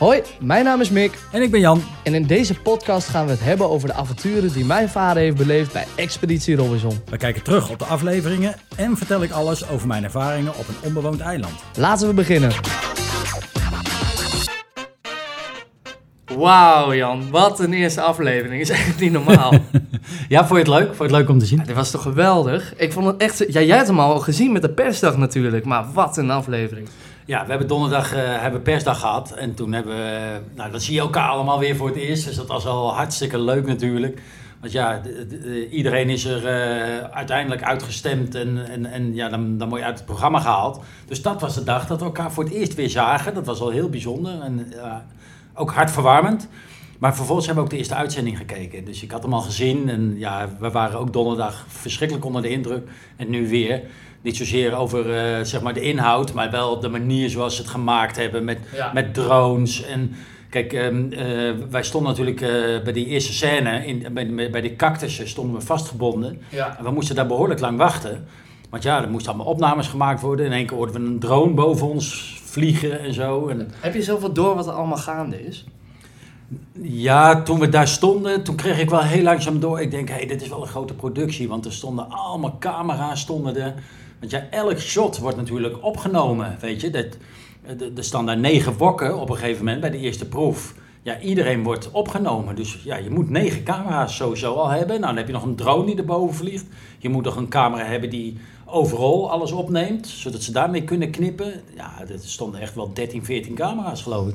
Hoi, 0.00 0.22
mijn 0.40 0.64
naam 0.64 0.80
is 0.80 0.90
Mick 0.90 1.18
En 1.32 1.42
ik 1.42 1.50
ben 1.50 1.60
Jan. 1.60 1.82
en 2.02 2.14
in 2.14 2.26
deze 2.26 2.54
podcast 2.60 3.08
gaan 3.08 3.24
we 3.24 3.30
het 3.30 3.40
hebben 3.40 3.70
over 3.70 3.88
de 3.88 3.94
avonturen 3.94 4.52
die 4.52 4.64
mijn 4.64 4.88
vader 4.88 5.22
heeft 5.22 5.36
beleefd 5.36 5.72
bij 5.72 5.86
Expeditie 5.96 6.56
Robinson. 6.56 6.98
We 7.10 7.16
kijken 7.16 7.42
terug 7.42 7.70
op 7.70 7.78
de 7.78 7.84
afleveringen 7.84 8.54
en 8.76 8.96
vertel 8.96 9.22
ik 9.22 9.30
alles 9.30 9.68
over 9.68 9.86
mijn 9.86 10.04
ervaringen 10.04 10.52
op 10.56 10.68
een 10.68 10.88
onbewoond 10.88 11.20
eiland. 11.20 11.54
Laten 11.76 12.08
we 12.08 12.14
beginnen. 12.14 12.52
Wauw 16.36 16.94
Jan, 16.94 17.30
wat 17.30 17.60
een 17.60 17.72
eerste 17.72 18.00
aflevering. 18.00 18.60
Is 18.60 18.70
echt 18.70 19.00
niet 19.00 19.12
normaal. 19.12 19.54
Ja, 20.28 20.46
vond 20.46 20.66
je 20.66 20.72
het 20.72 20.80
leuk? 20.80 20.86
Vond 20.86 20.96
je 20.98 21.02
het 21.02 21.12
leuk 21.12 21.28
om 21.28 21.38
te 21.38 21.46
zien? 21.46 21.62
Dit 21.66 21.76
was 21.76 21.90
toch 21.90 22.02
geweldig? 22.02 22.74
Ik 22.76 22.92
vond 22.92 23.06
het 23.06 23.16
echt... 23.16 23.38
Ja, 23.38 23.60
jij 23.60 23.76
hebt 23.76 23.88
hem 23.88 24.00
al 24.00 24.18
gezien 24.20 24.52
met 24.52 24.62
de 24.62 24.70
persdag 24.70 25.16
natuurlijk, 25.16 25.64
maar 25.64 25.92
wat 25.92 26.16
een 26.16 26.30
aflevering. 26.30 26.88
Ja, 27.30 27.42
we 27.44 27.50
hebben 27.50 27.68
donderdag 27.68 28.12
eh, 28.14 28.40
hebben 28.40 28.62
persdag 28.62 29.00
gehad. 29.00 29.32
En 29.32 29.54
toen 29.54 29.72
hebben 29.72 29.96
we... 29.96 30.40
Nou, 30.54 30.70
dan 30.70 30.80
zie 30.80 30.94
je 30.94 31.00
elkaar 31.00 31.28
allemaal 31.28 31.58
weer 31.58 31.76
voor 31.76 31.86
het 31.88 31.96
eerst. 31.96 32.24
Dus 32.24 32.36
dat 32.36 32.46
was 32.46 32.66
al 32.66 32.94
hartstikke 32.94 33.38
leuk 33.38 33.66
natuurlijk. 33.66 34.22
Want 34.60 34.72
ja, 34.72 34.98
de- 34.98 35.26
de- 35.28 35.38
de- 35.38 35.68
iedereen 35.68 36.08
is 36.08 36.24
er 36.24 36.46
eh, 36.46 37.10
uiteindelijk 37.10 37.62
uitgestemd. 37.62 38.34
En, 38.34 38.68
en, 38.70 38.86
en 38.86 39.14
ja, 39.14 39.28
dan, 39.28 39.58
dan 39.58 39.70
je 39.70 39.84
uit 39.84 39.96
het 39.96 40.06
programma 40.06 40.40
gehaald. 40.40 40.80
Dus 41.06 41.22
dat 41.22 41.40
was 41.40 41.54
de 41.54 41.64
dag 41.64 41.86
dat 41.86 41.98
we 41.98 42.04
elkaar 42.04 42.32
voor 42.32 42.44
het 42.44 42.52
eerst 42.52 42.74
weer 42.74 42.90
zagen. 42.90 43.34
Dat 43.34 43.46
was 43.46 43.60
al 43.60 43.70
heel 43.70 43.88
bijzonder. 43.88 44.40
En 44.40 44.66
ja, 44.74 45.06
ook 45.54 45.72
hartverwarmend. 45.72 46.48
Maar 46.98 47.16
vervolgens 47.16 47.46
hebben 47.46 47.64
we 47.64 47.70
ook 47.70 47.76
de 47.76 47.80
eerste 47.82 48.00
uitzending 48.00 48.36
gekeken. 48.36 48.84
Dus 48.84 49.02
ik 49.02 49.10
had 49.10 49.22
hem 49.22 49.34
al 49.34 49.40
gezien. 49.40 49.88
En 49.88 50.18
ja, 50.18 50.48
we 50.58 50.70
waren 50.70 50.98
ook 50.98 51.12
donderdag 51.12 51.64
verschrikkelijk 51.68 52.26
onder 52.26 52.42
de 52.42 52.50
indruk. 52.50 52.88
En 53.16 53.30
nu 53.30 53.48
weer. 53.48 53.82
Niet 54.22 54.36
zozeer 54.36 54.74
over 54.76 55.16
eh, 55.16 55.44
zeg 55.44 55.60
maar 55.62 55.74
de 55.74 55.80
inhoud, 55.80 56.32
maar 56.32 56.50
wel 56.50 56.80
de 56.80 56.88
manier 56.88 57.30
zoals 57.30 57.56
ze 57.56 57.62
het 57.62 57.70
gemaakt 57.70 58.16
hebben 58.16 58.44
met, 58.44 58.58
Ja. 58.74 58.90
met 58.92 59.14
drones. 59.14 59.82
En 59.84 60.14
kijk, 60.50 60.72
ehm, 60.72 61.12
eh, 61.12 61.52
wij 61.70 61.82
stonden 61.82 62.10
natuurlijk 62.10 62.40
eh, 62.40 62.48
bij 62.84 62.92
die 62.92 63.06
eerste 63.06 63.32
scène, 63.32 63.86
in, 63.86 64.06
bij, 64.12 64.50
bij 64.50 64.60
die 64.60 64.76
cactussen 64.76 65.28
stonden 65.28 65.54
we 65.60 65.66
vastgebonden. 65.66 66.40
Ja. 66.48 66.78
En 66.78 66.84
we 66.84 66.90
moesten 66.90 67.14
daar 67.14 67.26
behoorlijk 67.26 67.60
lang 67.60 67.78
wachten. 67.78 68.26
Want 68.70 68.82
ja, 68.82 69.02
er 69.02 69.10
moesten 69.10 69.32
allemaal 69.32 69.52
opnames 69.52 69.88
gemaakt 69.88 70.20
worden. 70.20 70.46
In 70.46 70.52
één 70.52 70.66
keer 70.66 70.76
hoorden 70.76 71.02
we 71.02 71.08
een 71.08 71.18
drone 71.18 71.54
boven 71.54 71.88
ons 71.88 72.38
vliegen 72.44 73.00
en 73.00 73.14
zo. 73.14 73.48
En 73.48 73.70
Heb 73.80 73.94
je 73.94 74.02
zoveel 74.02 74.32
door 74.32 74.54
wat 74.54 74.66
er 74.66 74.72
allemaal 74.72 74.96
gaande 74.98 75.46
is? 75.46 75.64
ja, 76.82 77.42
toen 77.42 77.58
we 77.58 77.68
daar 77.68 77.88
stonden, 77.88 78.42
toen 78.42 78.54
kreeg 78.56 78.78
ik 78.80 78.90
wel 78.90 79.00
heel 79.02 79.22
langzaam 79.22 79.60
door. 79.60 79.80
Ik 79.80 79.90
denk, 79.90 80.08
hé, 80.08 80.14
hey, 80.14 80.26
dit 80.26 80.42
is 80.42 80.48
wel 80.48 80.62
een 80.62 80.68
grote 80.68 80.94
productie. 80.94 81.48
Want 81.48 81.64
er 81.64 81.72
stonden 81.72 82.10
allemaal 82.10 82.56
camera's, 82.58 83.20
stonden 83.20 83.56
er. 83.56 83.74
Want 84.20 84.32
ja, 84.32 84.46
elk 84.50 84.78
shot 84.78 85.18
wordt 85.18 85.36
natuurlijk 85.36 85.84
opgenomen, 85.84 86.56
weet 86.60 86.80
je. 86.80 86.90
Dat, 86.90 87.06
er- 87.96 88.04
staan 88.04 88.26
daar 88.26 88.38
negen 88.38 88.76
wokken 88.76 89.20
op 89.20 89.30
een 89.30 89.36
gegeven 89.36 89.64
moment 89.64 89.80
bij 89.80 89.90
de 89.90 89.98
eerste 89.98 90.28
proef. 90.28 90.74
Ja, 91.02 91.20
iedereen 91.20 91.62
wordt 91.62 91.90
opgenomen. 91.90 92.56
Dus 92.56 92.80
ja, 92.84 92.96
je 92.96 93.10
moet 93.10 93.30
negen 93.30 93.62
camera's 93.62 94.16
sowieso 94.16 94.54
al 94.54 94.68
hebben. 94.68 94.94
Nou, 95.00 95.06
dan 95.06 95.16
heb 95.16 95.26
je 95.26 95.32
nog 95.32 95.42
een 95.42 95.56
drone 95.56 95.86
die 95.86 95.96
erboven 95.96 96.34
vliegt. 96.36 96.64
Je 96.98 97.08
moet 97.08 97.24
nog 97.24 97.36
een 97.36 97.48
camera 97.48 97.84
hebben 97.84 98.10
die 98.10 98.36
overal 98.64 99.30
alles 99.30 99.52
opneemt. 99.52 100.06
Zodat 100.06 100.42
ze 100.42 100.52
daarmee 100.52 100.84
kunnen 100.84 101.10
knippen. 101.10 101.52
Ja, 101.76 101.92
er 102.08 102.18
stonden 102.20 102.60
echt 102.60 102.74
wel 102.74 102.92
13, 102.92 103.24
14 103.24 103.54
camera's, 103.54 104.02
geloof 104.02 104.28
ik. 104.28 104.34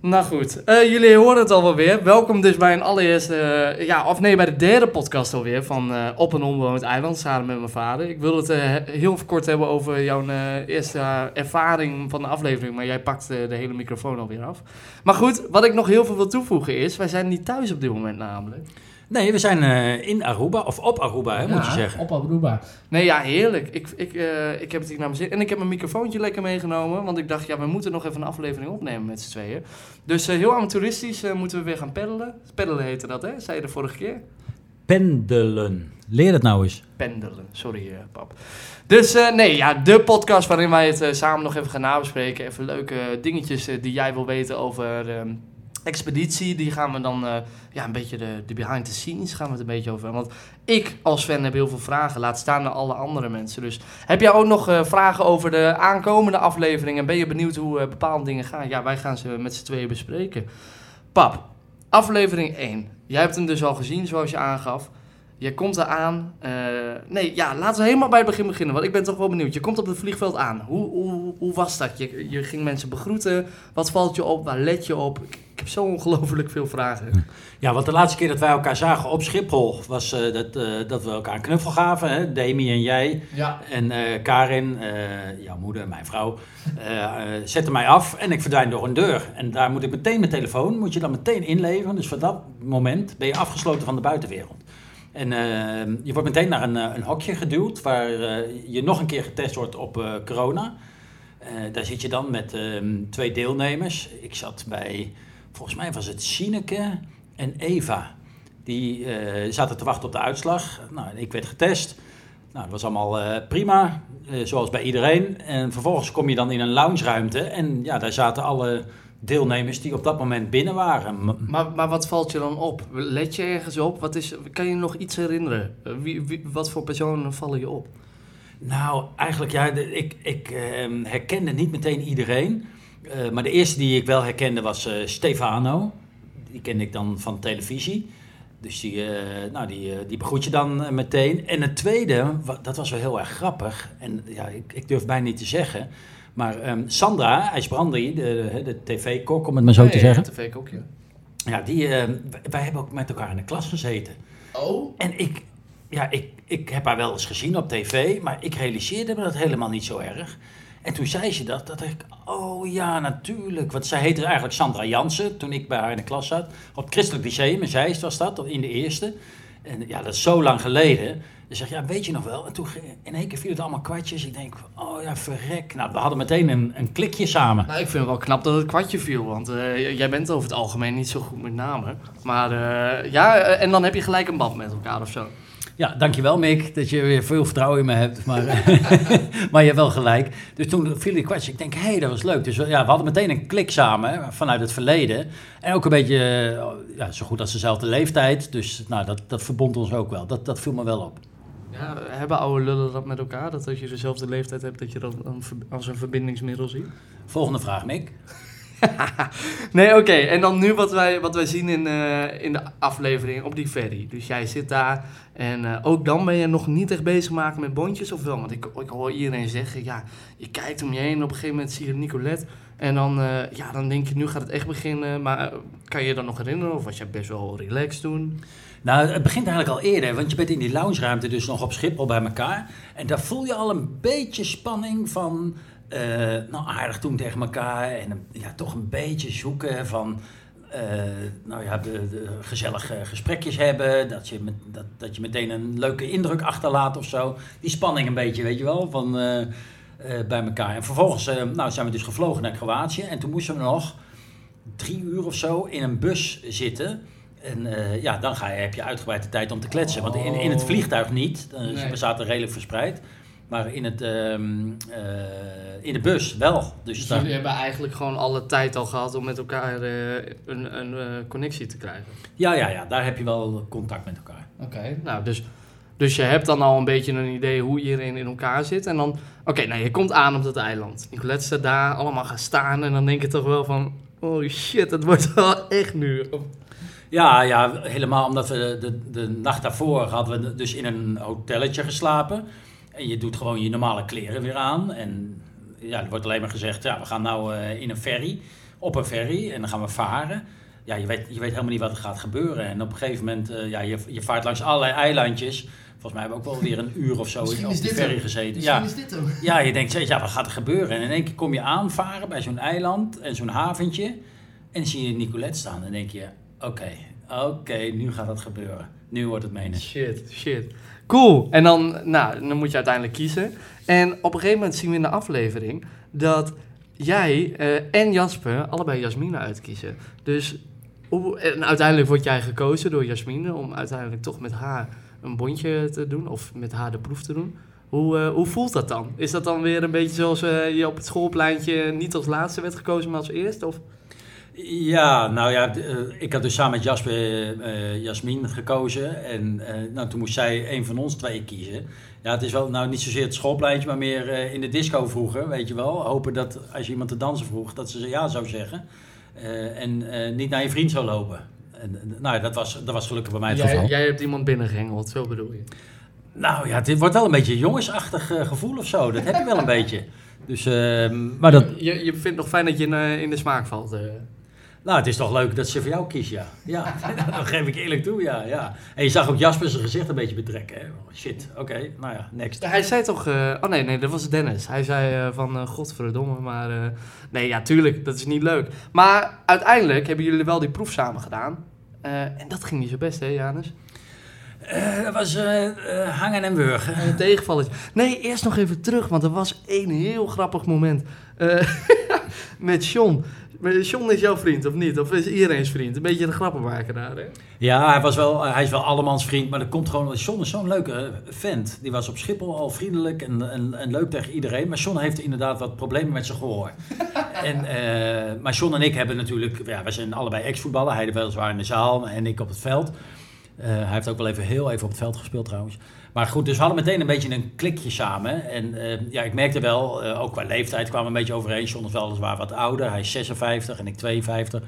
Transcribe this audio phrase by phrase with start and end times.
[0.00, 2.04] Nou goed, eh, jullie horen het al wel weer.
[2.04, 5.92] Welkom dus bij een allereerste, eh, ja, of nee, bij de derde podcast alweer van
[5.92, 8.08] eh, Op een onbewoond eiland, samen met mijn vader.
[8.08, 8.52] Ik wil het
[8.90, 10.24] heel kort hebben over jouw
[10.66, 14.62] eerste ervaring van de aflevering, maar jij pakt de hele microfoon alweer af.
[15.04, 17.80] Maar goed, wat ik nog heel veel wil toevoegen is, wij zijn niet thuis op
[17.80, 18.66] dit moment namelijk.
[19.08, 22.00] Nee, we zijn eh, in Aruba, of op Aruba, hè, moet je zeggen.
[22.00, 22.60] op Aruba.
[22.88, 23.68] Nee, ja, heerlijk.
[23.68, 25.30] Ik, ik, eh, ik heb het hier naar mijn zin.
[25.30, 28.20] En ik heb mijn microfoontje lekker meegenomen, want ik dacht, ja, we moeten nog even
[28.20, 29.64] een aflevering opnemen met z'n tweeën.
[30.04, 32.34] Dus eh, heel amateuristisch eh, moeten we weer gaan peddelen.
[32.54, 33.40] Peddelen heette dat, hè?
[33.40, 34.20] Zei je de vorige keer?
[34.86, 35.92] Pendelen.
[36.10, 36.82] Leer het nou eens.
[36.96, 38.32] Pendelen, sorry eh, pap.
[38.86, 42.46] Dus eh, nee, ja, de podcast waarin wij het samen nog even gaan nabespreken.
[42.46, 45.28] Even leuke dingetjes die jij wil weten over ehm,
[45.88, 46.54] expeditie.
[46.54, 47.36] Die gaan we dan, eh,
[47.72, 50.12] ja, een beetje de, de behind the scenes gaan we het een beetje over.
[50.12, 50.32] Want
[50.64, 53.62] ik als fan heb heel veel vragen, laat staan naar alle andere mensen.
[53.62, 57.06] Dus heb jij ook nog eh, vragen over de aankomende afleveringen?
[57.06, 58.68] Ben je benieuwd hoe eh, bepaalde dingen gaan?
[58.68, 60.46] Ja, wij gaan ze met z'n tweeën bespreken.
[61.12, 61.44] Pap,
[61.88, 62.88] aflevering 1.
[63.06, 64.90] Jij hebt hem dus al gezien, zoals je aangaf.
[65.40, 66.34] Je komt eraan.
[66.38, 66.50] eh
[67.08, 68.74] nee, ja, laten we helemaal bij het begin beginnen.
[68.74, 69.54] Want ik ben toch wel benieuwd.
[69.54, 70.60] Je komt op het vliegveld aan.
[70.66, 71.98] Hoe, hoe, hoe was dat?
[71.98, 73.46] Je, je ging mensen begroeten.
[73.74, 74.44] Wat valt je op?
[74.44, 75.18] Waar let je op?
[75.18, 77.24] Ik, ik heb zo ongelooflijk veel vragen.
[77.58, 80.88] Ja, want de laatste keer dat wij elkaar zagen op Schiphol was eh, dat, eh,
[80.88, 82.10] dat we elkaar een knuffel gaven.
[82.10, 82.32] Hè?
[82.32, 83.60] Demi en jij Ja.
[83.70, 86.38] en eh, Karin, eh, jouw moeder, mijn vrouw,
[87.44, 89.28] zetten mij af en ik verdwijn door een deur.
[89.34, 91.94] En daar moet ik meteen mijn telefoon, moet je dan meteen inleveren.
[91.96, 94.56] Dus voor dat moment ben je afgesloten van de buitenwereld.
[95.12, 99.00] En eh, je wordt meteen naar een, eh, een hokje geduwd waar eh, je nog
[99.00, 100.76] een keer getest wordt op corona.
[101.72, 104.08] Daar zit je dan met ehm, twee deelnemers.
[104.20, 105.12] Ik zat bij,
[105.52, 106.98] volgens mij was het Sineke
[107.36, 108.14] en Eva.
[108.64, 109.06] Die
[109.50, 110.80] zaten te wachten op de uitslag.
[110.90, 111.98] Nou, ik werd getest.
[112.52, 114.02] Nou, dat was allemaal prima,
[114.44, 115.40] zoals bij iedereen.
[115.40, 117.40] En vervolgens kom je dan in een loungeruimte.
[117.40, 118.84] En ja, daar zaten alle
[119.20, 121.36] deelnemers die op dat moment binnen waren.
[121.46, 122.82] Maar, maar wat valt je dan op?
[122.92, 124.00] Let je ergens op?
[124.00, 125.74] Wat is, kan je nog iets herinneren?
[126.02, 127.88] Wie, wie, wat voor personen vallen je op?
[128.58, 132.64] Nou, eigenlijk ja, ik, ik ehm, herkende niet meteen iedereen.
[133.02, 135.92] Eh, maar de eerste die ik wel herkende was eh, Stefano.
[136.50, 138.10] Die kende ik dan van televisie.
[138.60, 141.46] Dus die, eh, nou, die, die begroet je dan meteen.
[141.46, 143.90] En het tweede, dat was wel heel erg grappig.
[143.98, 145.88] En ja, ik, ik durf bijna niet te zeggen.
[146.38, 150.22] Maar ehm, Sandra IJsbrandi, de, de tv-kok om het maar zo te zeggen.
[150.22, 150.78] tv ook, ja.
[151.36, 154.12] Ja, die, ehm, wij- wij hebben ook met elkaar in de klas gezeten.
[154.52, 154.94] Oh?
[154.98, 155.42] En ik,
[155.88, 159.36] ja, ik, ik heb haar wel eens gezien op tv, maar ik realiseerde me dat
[159.36, 160.38] helemaal niet zo erg.
[160.82, 163.72] En toen zei ze dat, dat ik, oh ja, natuurlijk.
[163.72, 166.46] Want zij heette eigenlijk Sandra Jansen toen ik bij haar in de klas zat.
[166.74, 169.14] Op het Christelijk Lyceum in Zeist was dat, in de eerste.
[169.62, 171.22] En ja, dat is zo lang geleden.
[171.48, 172.46] Dus zeg ja, weet je nog wel?
[172.46, 172.66] En toen
[173.02, 174.26] in één keer viel het allemaal kwartjes.
[174.26, 175.74] Ik denk, oh ja, verrek.
[175.74, 177.66] Nou, we hadden meteen een, een klikje samen.
[177.66, 180.48] Nou, ik vind het wel knap dat het kwartje viel, want eh, jij bent over
[180.48, 181.98] het algemeen niet zo goed met namen.
[182.22, 185.26] Maar eh, ja, eh, en dan heb je gelijk een band met elkaar of zo.
[185.78, 188.24] Ja, dankjewel Mick, dat je weer veel vertrouwen in me hebt.
[188.24, 188.44] Maar,
[189.50, 190.34] maar je hebt wel gelijk.
[190.54, 191.52] Dus toen viel die kwestie.
[191.52, 192.44] Ik denk, hé, hey, dat was leuk.
[192.44, 195.26] Dus ja, we hadden meteen een klik samen vanuit het verleden.
[195.60, 196.16] En ook een beetje,
[196.96, 198.52] ja, zo goed als dezelfde leeftijd.
[198.52, 200.26] Dus nou, dat, dat verbond ons ook wel.
[200.26, 201.18] Dat, dat viel me wel op.
[201.70, 203.50] Ja, hebben oude lullen dat met elkaar?
[203.50, 205.14] Dat als je dezelfde leeftijd hebt, dat je dat
[205.68, 206.86] als een verbindingsmiddel ziet?
[207.26, 208.12] Volgende vraag, Mick.
[209.72, 210.12] nee, oké.
[210.12, 213.68] En dan nu wat wij, wat wij zien in, uh, in de aflevering op die
[213.68, 214.06] ferry.
[214.10, 217.60] Dus jij zit daar en uh, ook dan ben je nog niet echt bezig maken
[217.60, 218.38] met bondjes of wel?
[218.38, 220.04] Want ik, ik hoor iedereen zeggen, ja,
[220.36, 222.46] je kijkt om je heen en op een gegeven moment zie je Nicolette.
[222.76, 225.22] En dan, uh, ja, dan denk je, nu gaat het echt beginnen.
[225.22, 225.52] Maar
[225.84, 228.40] kan je je dan nog herinneren of was je best wel relaxed toen?
[228.82, 231.72] Nou, het begint eigenlijk al eerder, want je bent in die loungeruimte dus nog op
[231.72, 232.70] Schiphol bij elkaar.
[232.94, 235.54] En daar voel je al een beetje spanning van,
[235.88, 235.98] uh,
[236.50, 240.20] nou aardig doen tegen elkaar en ja, toch een beetje zoeken van,
[240.74, 240.80] uh,
[241.44, 245.78] nou ja, de, de, gezellige gesprekjes hebben, dat je, met, dat, dat je meteen een
[245.78, 247.36] leuke indruk achterlaat of zo.
[247.60, 249.46] Die spanning een beetje, weet je wel, van uh,
[250.28, 250.76] bij elkaar.
[250.76, 253.94] En vervolgens nou, zijn we dus gevlogen naar Kroatië en toen moesten we nog
[254.76, 257.02] drie uur of zo in een bus zitten...
[257.42, 260.02] En uh, ja, dan ga je, heb je uitgebreid de tijd om te kletsen.
[260.02, 261.48] Want in, in het vliegtuig niet.
[261.52, 261.90] Uh, nee.
[261.90, 263.00] We zaten redelijk verspreid.
[263.48, 264.32] Maar in, het, uh,
[265.80, 266.72] in de bus wel.
[266.84, 271.26] Dus, dus jullie hebben eigenlijk gewoon alle tijd al gehad om met elkaar een, een
[271.28, 272.04] connectie te krijgen?
[272.34, 274.46] Ja, ja, ja, daar heb je wel contact met elkaar.
[274.60, 275.42] Oké, nou dus,
[275.96, 278.86] dus je hebt dan al een beetje een idee hoe iedereen in elkaar zit.
[278.86, 281.08] En dan, oké, nou je komt aan op dat eiland.
[281.10, 282.84] Nicolette staat daar, allemaal gaan staan.
[282.84, 286.28] En dan denk je toch wel van, oh shit, het wordt wel echt nu.
[287.08, 291.82] Ja, ja, helemaal omdat we de, de nacht daarvoor hadden we dus in een hotelletje
[291.82, 292.44] geslapen.
[292.98, 294.92] En je doet gewoon je normale kleren weer aan.
[294.92, 295.42] En
[295.78, 298.40] ja, er wordt alleen maar gezegd, ja, we gaan nou uh, in een ferry,
[298.78, 300.44] op een ferry en dan gaan we varen.
[300.84, 302.66] Ja, je weet, je weet helemaal niet wat er gaat gebeuren.
[302.66, 305.68] En op een gegeven moment, uh, ja, je, je vaart langs allerlei eilandjes.
[305.98, 308.18] Volgens mij hebben we ook wel weer een uur of zo Misschien op de ferry
[308.18, 308.54] gezeten.
[308.54, 308.84] Misschien ja.
[308.84, 309.24] is dit hem.
[309.42, 310.96] Ja, je denkt, ja, wat gaat er gebeuren?
[310.96, 314.04] En in één keer kom je aanvaren bij zo'n eiland en zo'n haventje.
[314.04, 318.26] En dan zie je Nicolette staan en denk je, oké, okay, oké, okay, nu gaat
[318.26, 318.88] het gebeuren.
[319.08, 319.80] Nu wordt het menen.
[319.80, 320.74] Shit, shit.
[321.08, 321.48] Cool.
[321.50, 323.52] En dan, nou, dan moet je uiteindelijk kiezen.
[323.84, 326.52] En op een gegeven moment zien we in de aflevering dat
[326.92, 329.96] jij uh, en Jasper allebei Jasmine uitkiezen.
[330.22, 330.58] Dus
[331.36, 334.88] en uiteindelijk word jij gekozen door Jasmine om uiteindelijk toch met haar
[335.22, 337.54] een bondje te doen of met haar de proef te doen.
[337.88, 339.10] Hoe, uh, hoe voelt dat dan?
[339.16, 342.60] Is dat dan weer een beetje zoals uh, je op het schoolpleintje niet als laatste
[342.60, 343.66] werd gekozen, maar als eerste?
[343.66, 343.80] Of?
[344.66, 345.82] Ja, nou ja, uh,
[346.18, 349.24] ik had dus samen met Jasper uh, Jasmin gekozen.
[349.24, 351.86] En uh, nou, toen moest zij een van ons twee kiezen.
[352.22, 355.48] Ja, het is wel nou niet zozeer het schoolpleintje, maar meer in de disco vroeger,
[355.48, 356.02] weet je wel.
[356.02, 358.84] Hopen dat als je iemand te dansen vroeg, dat ze ja zou zeggen.
[359.74, 360.04] en
[360.36, 361.40] niet naar je vriend zou lopen.
[361.72, 363.88] En, nou, dat was, dat was gelukkig bij mij het jij, geval.
[363.88, 365.62] Jij hebt iemand binnengehengeld, zo bedoel je?
[366.32, 369.10] Nou ja, dit wordt wel een beetje een jongensachtig gevoel of zo.
[369.10, 370.04] Dat heb je wel een beetje.
[370.46, 370.64] Dus,
[371.38, 371.64] maar dat...
[371.76, 373.96] je, je vindt nog fijn dat je in, in de smaak valt.
[374.88, 376.46] Nou, het is toch leuk dat ze voor jou kiest, ja.
[376.64, 376.94] Ja,
[377.36, 378.44] dat geef ik eerlijk toe, ja.
[378.44, 378.74] ja.
[378.94, 380.76] En je zag ook Jasper zijn gezicht een beetje betrekken.
[380.76, 380.82] Hè?
[380.86, 382.66] Oh, shit, oké, okay, nou ja, next.
[382.66, 383.26] Hij zei toch...
[383.26, 384.66] Uh, oh nee, nee, dat was Dennis.
[384.66, 386.92] Hij zei uh, van, uh, godverdomme, maar...
[387.30, 388.68] nee, ja, tuurlijk, dat is niet leuk.
[388.92, 391.64] Maar uiteindelijk hebben jullie wel die proef samen gedaan.
[392.02, 393.72] en dat ging niet zo best, hè, Janus?
[395.04, 395.36] dat was
[396.18, 397.08] hangen en wurgen.
[397.08, 397.72] Een tegenvalletje.
[397.94, 401.02] Nee, eerst nog even terug, want er was één heel grappig moment.
[402.58, 403.24] met John.
[403.60, 404.98] John is jouw vriend, of niet?
[404.98, 405.96] Of is iedereen's vriend?
[405.96, 407.24] Een beetje een grappenmaker daar, hè?
[407.58, 410.14] Ja, hij, was wel, hij is wel allemans vriend, maar dat komt gewoon...
[410.14, 411.78] John is zo'n leuke vent.
[411.82, 414.68] Die was op Schiphol al vriendelijk en, en, en leuk tegen iedereen.
[414.68, 416.72] Maar John heeft inderdaad wat problemen met zijn gehoor.
[417.42, 419.66] en, uh, maar John en ik hebben natuurlijk...
[419.66, 420.94] Ja, wij zijn allebei ex-voetballer.
[420.94, 422.90] Hij weliswaar in de zaal en ik op het veld.
[422.90, 425.78] Uh, hij heeft ook wel even heel even op het veld gespeeld trouwens.
[426.18, 428.50] Maar goed, dus we hadden meteen een beetje een klikje samen.
[428.50, 431.64] En uh, ja, ik merkte wel, uh, ook qua leeftijd kwamen we een beetje overeen.
[431.64, 434.62] John is weliswaar wat ouder, hij is 56 en ik 52.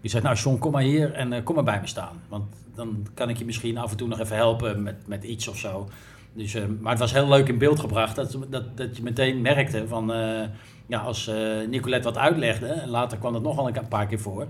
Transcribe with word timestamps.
Die 0.00 0.10
zei, 0.10 0.22
nou 0.22 0.36
John, 0.36 0.58
kom 0.58 0.72
maar 0.72 0.82
hier 0.82 1.12
en 1.12 1.32
uh, 1.32 1.38
kom 1.44 1.54
maar 1.54 1.64
bij 1.64 1.80
me 1.80 1.86
staan. 1.86 2.22
Want 2.28 2.44
dan 2.74 3.06
kan 3.14 3.28
ik 3.28 3.36
je 3.36 3.44
misschien 3.44 3.78
af 3.78 3.90
en 3.90 3.96
toe 3.96 4.08
nog 4.08 4.20
even 4.20 4.36
helpen 4.36 4.82
met, 4.82 5.06
met 5.06 5.24
iets 5.24 5.48
of 5.48 5.58
zo. 5.58 5.88
Dus, 6.32 6.56
maar 6.80 6.90
het 6.90 7.00
was 7.00 7.12
heel 7.12 7.28
leuk 7.28 7.48
in 7.48 7.58
beeld 7.58 7.80
gebracht 7.80 8.16
dat, 8.16 8.36
dat, 8.48 8.76
dat 8.76 8.96
je 8.96 9.02
meteen 9.02 9.40
merkte 9.40 9.88
van... 9.88 10.12
ja, 10.86 10.98
als 10.98 11.30
Nicolette 11.68 12.08
wat 12.08 12.18
uitlegde, 12.18 12.66
en 12.66 12.88
later 12.88 13.18
kwam 13.18 13.32
dat 13.32 13.42
nog 13.42 13.56
wel 13.56 13.68
een 13.68 13.88
paar 13.88 14.06
keer 14.06 14.20
voor... 14.20 14.46